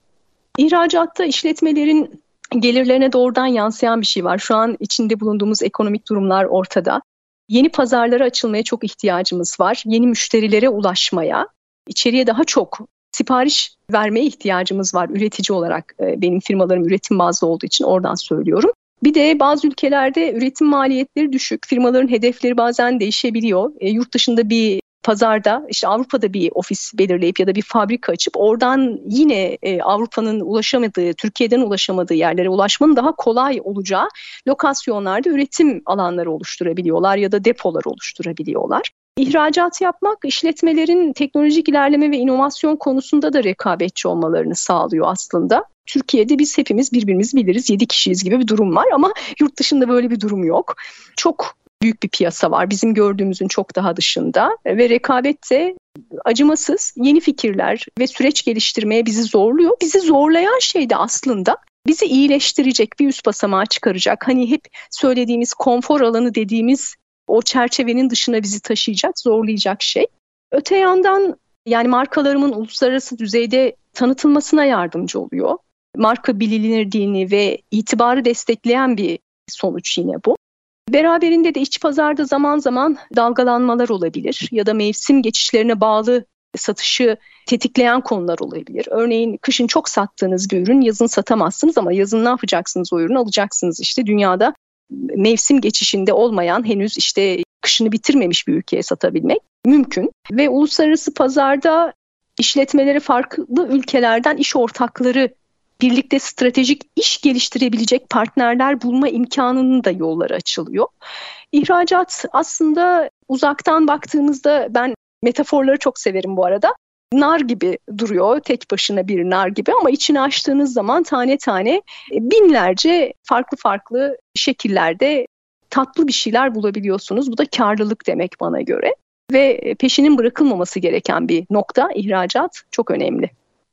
[0.57, 2.21] ihracatta işletmelerin
[2.59, 4.37] gelirlerine doğrudan yansıyan bir şey var.
[4.37, 7.01] Şu an içinde bulunduğumuz ekonomik durumlar ortada.
[7.49, 9.83] Yeni pazarlara açılmaya çok ihtiyacımız var.
[9.85, 11.47] Yeni müşterilere ulaşmaya,
[11.87, 12.79] içeriye daha çok
[13.11, 15.95] sipariş vermeye ihtiyacımız var üretici olarak.
[15.99, 18.71] Ee, benim firmalarım üretim bazlı olduğu için oradan söylüyorum.
[19.05, 21.67] Bir de bazı ülkelerde üretim maliyetleri düşük.
[21.67, 23.71] Firmaların hedefleri bazen değişebiliyor.
[23.79, 28.37] E, yurt dışında bir pazarda işte Avrupa'da bir ofis belirleyip ya da bir fabrika açıp
[28.37, 34.07] oradan yine e, Avrupa'nın ulaşamadığı, Türkiye'den ulaşamadığı yerlere ulaşmanın daha kolay olacağı
[34.47, 38.91] lokasyonlarda üretim alanları oluşturabiliyorlar ya da depolar oluşturabiliyorlar.
[39.17, 45.63] İhracat yapmak işletmelerin teknolojik ilerleme ve inovasyon konusunda da rekabetçi olmalarını sağlıyor aslında.
[45.85, 47.69] Türkiye'de biz hepimiz birbirimizi biliriz.
[47.69, 50.75] 7 kişiyiz gibi bir durum var ama yurt dışında böyle bir durum yok.
[51.17, 52.69] Çok büyük bir piyasa var.
[52.69, 55.75] Bizim gördüğümüzün çok daha dışında ve rekabet de
[56.25, 59.77] acımasız yeni fikirler ve süreç geliştirmeye bizi zorluyor.
[59.81, 61.57] Bizi zorlayan şey de aslında
[61.87, 64.27] bizi iyileştirecek, bir üst basamağa çıkaracak.
[64.27, 64.61] Hani hep
[64.91, 66.95] söylediğimiz konfor alanı dediğimiz
[67.27, 70.05] o çerçevenin dışına bizi taşıyacak, zorlayacak şey.
[70.51, 75.57] Öte yandan yani markalarımın uluslararası düzeyde tanıtılmasına yardımcı oluyor
[75.97, 79.19] marka bilinirliğini ve itibarı destekleyen bir
[79.49, 80.37] sonuç yine bu.
[80.89, 86.25] Beraberinde de iç pazarda zaman zaman dalgalanmalar olabilir ya da mevsim geçişlerine bağlı
[86.57, 88.87] satışı tetikleyen konular olabilir.
[88.91, 93.79] Örneğin kışın çok sattığınız bir ürün yazın satamazsınız ama yazın ne yapacaksınız o ürünü alacaksınız
[93.79, 94.53] işte dünyada
[95.15, 101.93] mevsim geçişinde olmayan henüz işte kışını bitirmemiş bir ülkeye satabilmek mümkün ve uluslararası pazarda
[102.39, 105.33] işletmeleri farklı ülkelerden iş ortakları
[105.81, 110.87] birlikte stratejik iş geliştirebilecek partnerler bulma imkanının da yolları açılıyor.
[111.51, 116.73] İhracat aslında uzaktan baktığımızda ben metaforları çok severim bu arada.
[117.13, 122.15] Nar gibi duruyor, tek başına bir nar gibi ama içini açtığınız zaman tane tane e,
[122.15, 125.27] binlerce farklı farklı şekillerde
[125.69, 127.31] tatlı bir şeyler bulabiliyorsunuz.
[127.31, 128.95] Bu da karlılık demek bana göre
[129.31, 133.29] ve peşinin bırakılmaması gereken bir nokta ihracat çok önemli.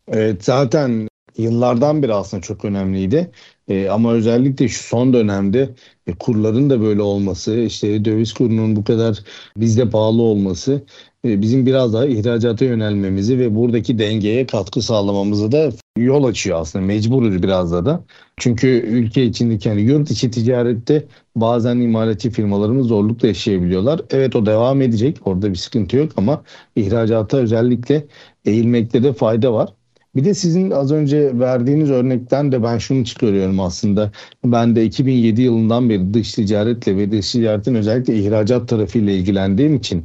[0.08, 1.08] Evet zaten
[1.38, 3.30] yıllardan beri aslında çok önemliydi.
[3.68, 5.70] E, ama özellikle şu son dönemde
[6.06, 9.24] e, kurların da böyle olması, işte döviz kurunun bu kadar
[9.56, 10.82] bizde pahalı olması
[11.24, 16.84] e, bizim biraz daha ihracata yönelmemizi ve buradaki dengeye katkı sağlamamızı da yol açıyor aslında.
[16.84, 18.04] Mecburuz biraz da da.
[18.36, 21.04] Çünkü ülke içindeki yani yurt içi ticarette
[21.36, 24.00] bazen imalatçı firmalarımız zorlukla yaşayabiliyorlar.
[24.10, 25.18] Evet o devam edecek.
[25.24, 26.44] Orada bir sıkıntı yok ama
[26.76, 28.06] ihracata özellikle
[28.44, 29.74] eğilmekte de fayda var.
[30.14, 34.12] Bir de sizin az önce verdiğiniz örnekten de ben şunu çıkarıyorum aslında.
[34.44, 40.04] Ben de 2007 yılından beri dış ticaretle ve dış ticaretin özellikle ihracat tarafıyla ilgilendiğim için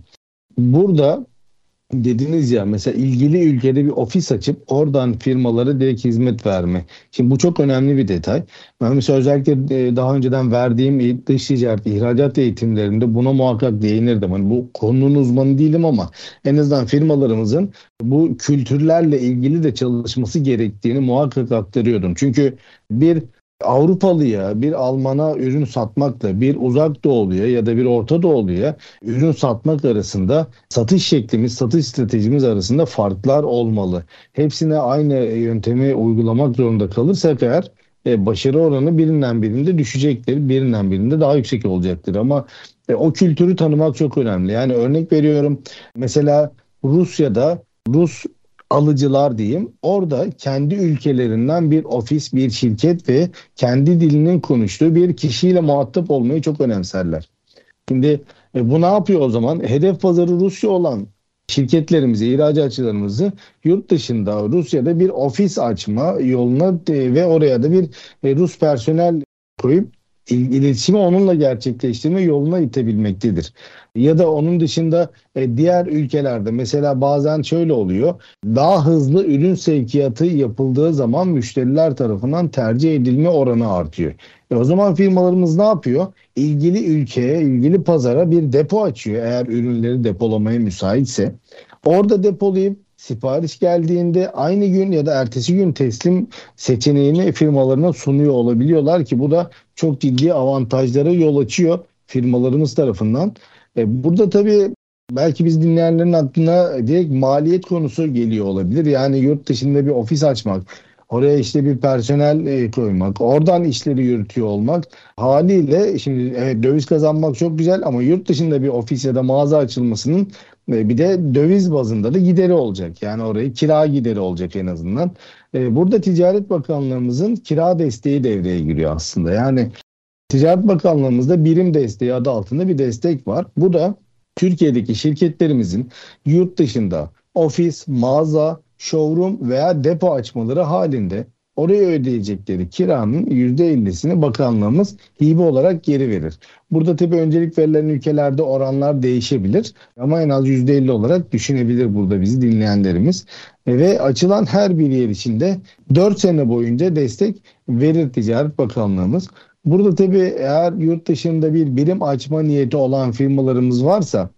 [0.57, 1.25] burada
[1.93, 6.85] dediniz ya mesela ilgili ülkede bir ofis açıp oradan firmalara direkt hizmet verme.
[7.11, 8.43] Şimdi bu çok önemli bir detay.
[8.81, 14.31] Ben mesela özellikle e, daha önceden verdiğim dış ticaret, ihracat eğitimlerinde buna muhakkak değinirdim.
[14.31, 16.11] Hani bu konunun uzmanı değilim ama
[16.45, 22.13] en azından firmalarımızın bu kültürlerle ilgili de çalışması gerektiğini muhakkak aktarıyordum.
[22.15, 22.57] Çünkü
[22.91, 23.23] bir
[23.63, 29.85] Avrupalıya, bir Alman'a ürün satmakla bir uzak doğuluya ya da bir Orta Doğuluya ürün satmak
[29.85, 34.03] arasında satış şeklimiz, satış stratejimiz arasında farklar olmalı.
[34.33, 37.71] Hepsine aynı yöntemi uygulamak zorunda kalırsak eğer
[38.05, 42.15] e, başarı oranı birinden birinde düşecektir, birinden birinde daha yüksek olacaktır.
[42.15, 42.45] Ama
[42.89, 44.51] e, o kültürü tanımak çok önemli.
[44.51, 45.61] Yani örnek veriyorum
[45.95, 46.51] mesela
[46.83, 48.25] Rusya'da Rus
[48.69, 49.73] alıcılar diyeyim.
[49.81, 56.41] Orada kendi ülkelerinden bir ofis, bir şirket ve kendi dilinin konuştuğu bir kişiyle muhatap olmayı
[56.41, 57.29] çok önemserler.
[57.89, 58.21] Şimdi
[58.55, 59.67] e, bu ne yapıyor o zaman?
[59.67, 61.07] Hedef pazarı Rusya olan
[61.47, 63.31] şirketlerimizi, ihracatçılarımızı
[63.63, 67.89] yurt dışında Rusya'da bir ofis açma yoluna e, ve oraya da bir
[68.23, 69.21] e, Rus personel
[69.61, 69.96] koyup
[70.35, 73.53] iletişimi onunla gerçekleştirme yoluna itebilmektedir.
[73.95, 78.21] Ya da onun dışında e, diğer ülkelerde mesela bazen şöyle oluyor.
[78.45, 84.13] Daha hızlı ürün sevkiyatı yapıldığı zaman müşteriler tarafından tercih edilme oranı artıyor.
[84.51, 86.07] E o zaman firmalarımız ne yapıyor?
[86.35, 91.35] İlgili ülkeye, ilgili pazara bir depo açıyor eğer ürünleri depolamaya müsaitse.
[91.85, 99.05] Orada depolayıp sipariş geldiğinde aynı gün ya da ertesi gün teslim seçeneğini firmalarına sunuyor olabiliyorlar
[99.05, 103.35] ki bu da çok ciddi avantajlara yol açıyor firmalarımız tarafından.
[103.77, 104.75] E, burada tabii
[105.11, 108.85] belki biz dinleyenlerin aklına direkt maliyet konusu geliyor olabilir.
[108.85, 110.63] Yani yurt dışında bir ofis açmak,
[111.09, 114.83] oraya işte bir personel e, koymak, oradan işleri yürütüyor olmak
[115.17, 119.57] haliyle şimdi evet, döviz kazanmak çok güzel ama yurt dışında bir ofis ya da mağaza
[119.57, 120.31] açılmasının
[120.71, 123.03] e, bir de döviz bazında da gideri olacak.
[123.03, 125.11] Yani orayı kira gideri olacak en azından.
[125.57, 129.31] E, burada Ticaret Bakanlığımızın kira desteği devreye giriyor aslında.
[129.31, 129.71] Yani
[130.29, 133.45] Ticaret Bakanlığımızda birim desteği adı altında bir destek var.
[133.57, 133.95] Bu da
[134.35, 135.89] Türkiye'deki şirketlerimizin
[136.25, 145.41] yurt dışında ofis, mağaza, showroom veya depo açmaları halinde oraya ödeyecekleri kiranın %50'sini bakanlığımız hibe
[145.41, 146.39] olarak geri verir.
[146.71, 152.41] Burada tabii öncelik verilen ülkelerde oranlar değişebilir ama en az %50 olarak düşünebilir burada bizi
[152.41, 153.25] dinleyenlerimiz.
[153.67, 155.57] Ve açılan her bir yer içinde
[155.95, 157.35] 4 sene boyunca destek
[157.69, 159.27] verir Ticaret Bakanlığımız.
[159.65, 164.29] Burada tabii eğer yurt dışında bir birim açma niyeti olan firmalarımız varsa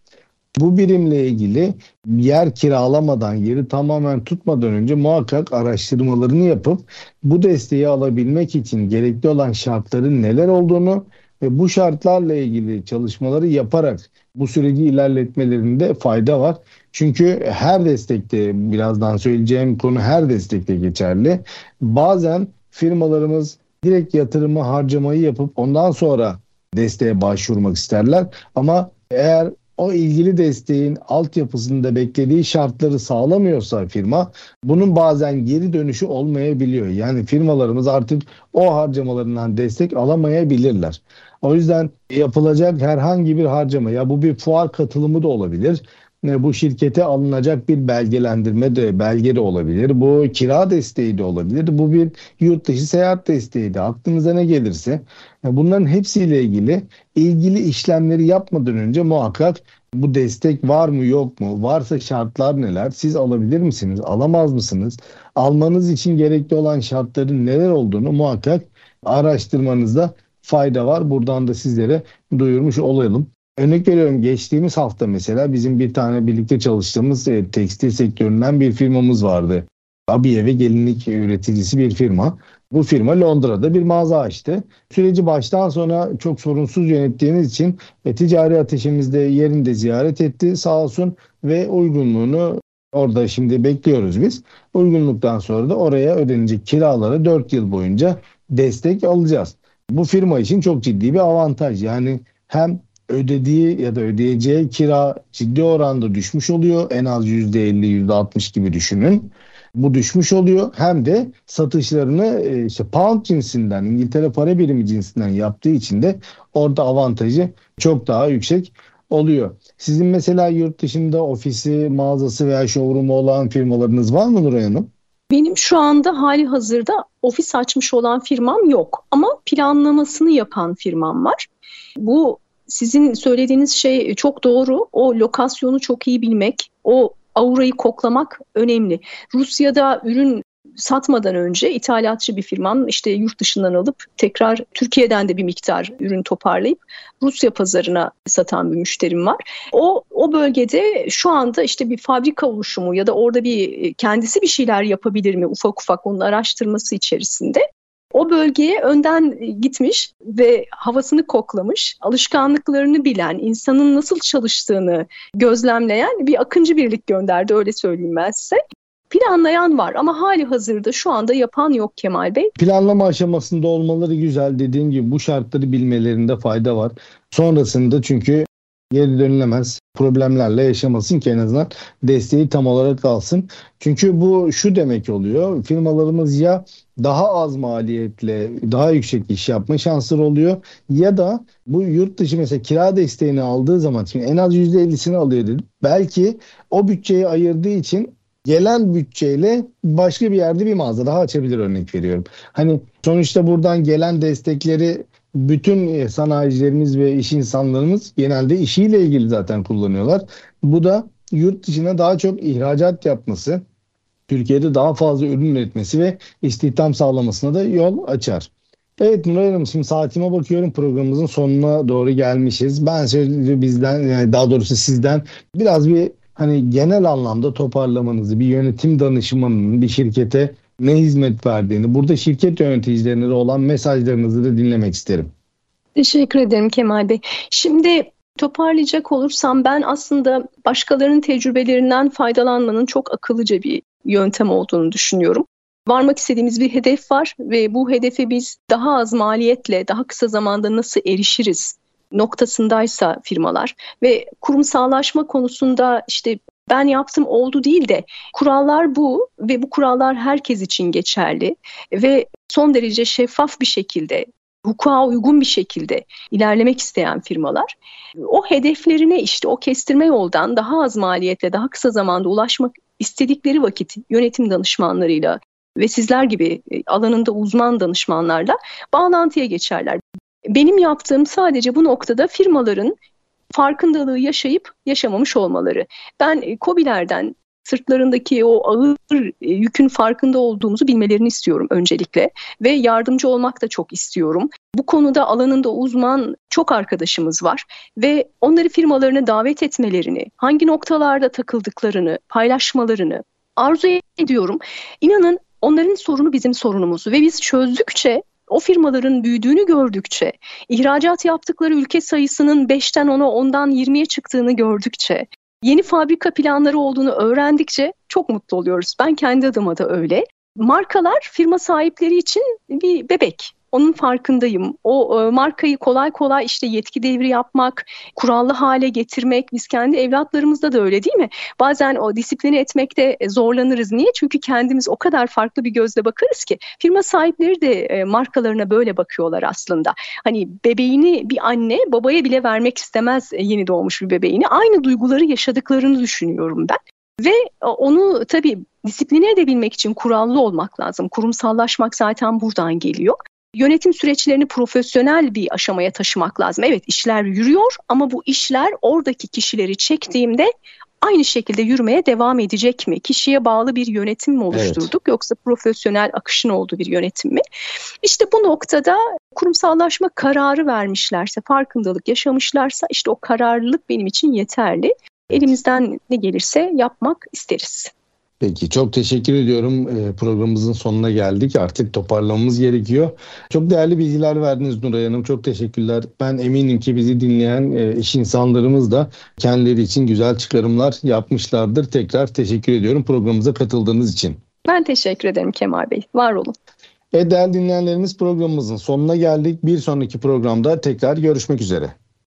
[0.59, 1.73] bu birimle ilgili
[2.07, 6.79] yer kiralamadan, yeri tamamen tutmadan önce muhakkak araştırmalarını yapıp
[7.23, 11.05] bu desteği alabilmek için gerekli olan şartların neler olduğunu
[11.41, 16.57] ve bu şartlarla ilgili çalışmaları yaparak bu süreci ilerletmelerinde fayda var.
[16.91, 21.39] Çünkü her destekte birazdan söyleyeceğim konu her destekte geçerli.
[21.81, 26.39] Bazen firmalarımız direkt yatırımı harcamayı yapıp ondan sonra
[26.75, 28.25] desteğe başvurmak isterler.
[28.55, 34.31] Ama eğer o ilgili desteğin altyapısında beklediği şartları sağlamıyorsa firma
[34.63, 36.87] bunun bazen geri dönüşü olmayabiliyor.
[36.87, 38.21] Yani firmalarımız artık
[38.53, 41.01] o harcamalarından destek alamayabilirler.
[41.41, 45.83] O yüzden yapılacak herhangi bir harcama ya bu bir fuar katılımı da olabilir
[46.23, 50.01] bu şirkete alınacak bir belgelendirme de belge de olabilir.
[50.01, 51.77] Bu kira desteği de olabilir.
[51.77, 52.09] Bu bir
[52.39, 55.01] yurt dışı seyahat desteği de aklınıza ne gelirse
[55.43, 56.83] bunların hepsiyle ilgili
[57.15, 59.57] ilgili işlemleri yapmadan önce muhakkak
[59.93, 61.63] bu destek var mı yok mu?
[61.63, 62.89] Varsa şartlar neler?
[62.89, 63.99] Siz alabilir misiniz?
[64.03, 64.97] Alamaz mısınız?
[65.35, 68.63] Almanız için gerekli olan şartların neler olduğunu muhakkak
[69.05, 70.13] araştırmanızda
[70.49, 71.09] fayda var.
[71.09, 72.03] Buradan da sizlere
[72.37, 73.27] duyurmuş olalım.
[73.57, 79.25] Örnek veriyorum geçtiğimiz hafta mesela bizim bir tane birlikte çalıştığımız e, tekstil sektöründen bir firmamız
[79.25, 79.65] vardı.
[80.07, 82.37] Abiye ve gelinlik üreticisi bir firma.
[82.71, 84.63] Bu firma Londra'da bir mağaza açtı.
[84.91, 91.15] Süreci baştan sona çok sorunsuz yönettiğimiz için e, ticari ateşimizde yerinde ziyaret etti sağ olsun
[91.43, 92.59] ve uygunluğunu
[92.93, 94.43] Orada şimdi bekliyoruz biz.
[94.73, 98.19] Uygunluktan sonra da oraya ödenecek kiraları 4 yıl boyunca
[98.49, 99.55] destek alacağız.
[99.89, 101.83] Bu firma için çok ciddi bir avantaj.
[101.83, 102.79] Yani hem
[103.09, 106.91] ödediği ya da ödeyeceği kira ciddi oranda düşmüş oluyor.
[106.91, 109.31] En az %50, %60 gibi düşünün.
[109.75, 110.71] Bu düşmüş oluyor.
[110.75, 116.19] Hem de satışlarını e, işte pound cinsinden, İngiltere para birimi cinsinden yaptığı için de
[116.53, 118.73] orada avantajı çok daha yüksek
[119.09, 119.55] oluyor.
[119.77, 124.91] Sizin mesela yurt dışında ofisi, mağazası veya showroom'u olan firmalarınız var mı Nuray Hanım?
[125.31, 131.47] Benim şu anda hali hazırda ofis açmış olan firmam yok ama planlamasını yapan firmam var.
[131.97, 134.87] Bu sizin söylediğiniz şey çok doğru.
[134.91, 138.99] O lokasyonu çok iyi bilmek, o aurayı koklamak önemli.
[139.33, 140.43] Rusya'da ürün
[140.79, 146.23] satmadan önce ithalatçı bir firmam işte yurt dışından alıp tekrar Türkiye'den de bir miktar ürün
[146.23, 146.79] toparlayıp
[147.23, 149.37] Rusya pazarına satan bir müşterim var.
[149.71, 154.47] O o bölgede şu anda işte bir fabrika oluşumu ya da orada bir kendisi bir
[154.47, 157.59] şeyler yapabilir mi ufak ufak onun araştırması içerisinde
[158.13, 166.77] o bölgeye önden gitmiş ve havasını koklamış, alışkanlıklarını bilen, insanın nasıl çalıştığını gözlemleyen bir akıncı
[166.77, 168.55] birlik gönderdi öyle söyleyeyim ben size.
[169.09, 172.49] Planlayan var ama hali hazırda şu anda yapan yok Kemal Bey.
[172.59, 176.91] Planlama aşamasında olmaları güzel dediğim gibi bu şartları bilmelerinde fayda var.
[177.31, 178.45] Sonrasında çünkü
[178.91, 181.67] geri dönülemez problemlerle yaşamasın ki en azından
[182.03, 183.49] desteği tam olarak alsın.
[183.79, 185.63] Çünkü bu şu demek oluyor.
[185.63, 186.65] Firmalarımız ya
[187.03, 190.57] daha az maliyetle daha yüksek iş yapma şansları oluyor
[190.89, 195.43] ya da bu yurt dışı mesela kira desteğini aldığı zaman şimdi en az %50'sini alıyor
[195.43, 195.59] dedim.
[195.83, 196.37] Belki
[196.69, 202.23] o bütçeyi ayırdığı için gelen bütçeyle başka bir yerde bir mağaza daha açabilir örnek veriyorum.
[202.53, 209.63] Hani sonuçta buradan gelen destekleri bütün e, sanayicilerimiz ve iş insanlarımız genelde işiyle ilgili zaten
[209.63, 210.21] kullanıyorlar.
[210.63, 213.61] Bu da yurt dışına daha çok ihracat yapması,
[214.27, 218.51] Türkiye'de daha fazla ürün üretmesi ve istihdam sağlamasına da yol açar.
[219.01, 222.85] Evet Nuray Hanım şimdi saatime bakıyorum programımızın sonuna doğru gelmişiz.
[222.85, 225.23] Ben şöyle bizden daha doğrusu sizden
[225.55, 232.15] biraz bir hani genel anlamda toparlamanızı bir yönetim danışmanının bir şirkete ne hizmet verdiğini, burada
[232.15, 235.31] şirket yöneticilerine olan mesajlarınızı da dinlemek isterim.
[235.95, 237.19] Teşekkür ederim Kemal Bey.
[237.49, 245.45] Şimdi toparlayacak olursam ben aslında başkalarının tecrübelerinden faydalanmanın çok akıllıca bir yöntem olduğunu düşünüyorum.
[245.87, 250.75] Varmak istediğimiz bir hedef var ve bu hedefe biz daha az maliyetle daha kısa zamanda
[250.75, 251.78] nasıl erişiriz
[252.11, 256.39] noktasındaysa firmalar ve kurumsallaşma konusunda işte
[256.69, 261.55] ben yaptım oldu değil de kurallar bu ve bu kurallar herkes için geçerli
[261.93, 264.25] ve son derece şeffaf bir şekilde
[264.65, 267.75] hukuka uygun bir şekilde ilerlemek isteyen firmalar
[268.17, 273.95] o hedeflerine işte o kestirme yoldan daha az maliyetle daha kısa zamanda ulaşmak istedikleri vakit
[274.09, 275.39] yönetim danışmanlarıyla
[275.77, 278.57] ve sizler gibi e, alanında uzman danışmanlarla
[278.93, 279.99] bağlantıya geçerler.
[280.49, 282.95] Benim yaptığım sadece bu noktada firmaların
[283.51, 285.87] farkındalığı yaşayıp yaşamamış olmaları.
[286.19, 287.33] Ben COBİ'lerden e,
[287.63, 288.97] sırtlarındaki o ağır
[289.41, 292.29] e, yükün farkında olduğumuzu bilmelerini istiyorum öncelikle
[292.61, 294.49] ve yardımcı olmak da çok istiyorum.
[294.75, 297.63] Bu konuda alanında uzman çok arkadaşımız var
[297.97, 303.23] ve onları firmalarına davet etmelerini, hangi noktalarda takıldıklarını paylaşmalarını
[303.55, 303.87] arzu
[304.17, 304.59] ediyorum.
[305.01, 310.33] İnanın onların sorunu bizim sorunumuz ve biz çözdükçe o firmaların büyüdüğünü gördükçe,
[310.69, 315.27] ihracat yaptıkları ülke sayısının 5'ten 10'a 10'dan 20'ye çıktığını gördükçe,
[315.63, 318.93] yeni fabrika planları olduğunu öğrendikçe çok mutlu oluyoruz.
[318.99, 320.25] Ben kendi adıma da öyle.
[320.55, 323.58] Markalar firma sahipleri için bir bebek.
[323.71, 324.77] Onun farkındayım.
[324.83, 330.71] O e, markayı kolay kolay işte yetki devri yapmak, kurallı hale getirmek biz kendi evlatlarımızda
[330.71, 331.29] da öyle değil mi?
[331.59, 333.91] Bazen o disiplini etmekte zorlanırız.
[333.91, 334.11] Niye?
[334.15, 338.97] Çünkü kendimiz o kadar farklı bir gözle bakarız ki firma sahipleri de e, markalarına böyle
[338.97, 339.93] bakıyorlar aslında.
[340.23, 344.47] Hani bebeğini bir anne babaya bile vermek istemez e, yeni doğmuş bir bebeğini.
[344.47, 346.77] Aynı duyguları yaşadıklarını düşünüyorum ben.
[347.25, 351.09] Ve onu tabii disipline edebilmek için kurallı olmak lazım.
[351.09, 353.15] Kurumsallaşmak zaten buradan geliyor.
[353.55, 356.63] Yönetim süreçlerini profesyonel bir aşamaya taşımak lazım.
[356.63, 360.53] Evet işler yürüyor ama bu işler oradaki kişileri çektiğimde
[361.01, 362.99] aynı şekilde yürümeye devam edecek mi?
[362.99, 365.07] Kişiye bağlı bir yönetim mi oluşturduk evet.
[365.07, 367.41] yoksa profesyonel akışın olduğu bir yönetim mi?
[368.03, 368.97] İşte bu noktada
[369.35, 374.95] kurumsallaşma kararı vermişlerse, farkındalık yaşamışlarsa işte o kararlılık benim için yeterli.
[375.29, 377.91] Elimizden ne gelirse yapmak isteriz.
[378.39, 379.87] Peki çok teşekkür ediyorum.
[379.87, 381.55] E, programımızın sonuna geldik.
[381.55, 383.09] Artık toparlamamız gerekiyor.
[383.49, 385.23] Çok değerli bilgiler verdiniz Nuray Hanım.
[385.23, 386.03] Çok teşekkürler.
[386.19, 391.85] Ben eminim ki bizi dinleyen e, iş insanlarımız da kendileri için güzel çıkarımlar yapmışlardır.
[391.85, 394.37] Tekrar teşekkür ediyorum programımıza katıldığınız için.
[394.67, 396.01] Ben teşekkür ederim Kemal Bey.
[396.15, 396.53] Var olun.
[397.13, 399.65] E değerli dinleyenlerimiz programımızın sonuna geldik.
[399.65, 401.89] Bir sonraki programda tekrar görüşmek üzere.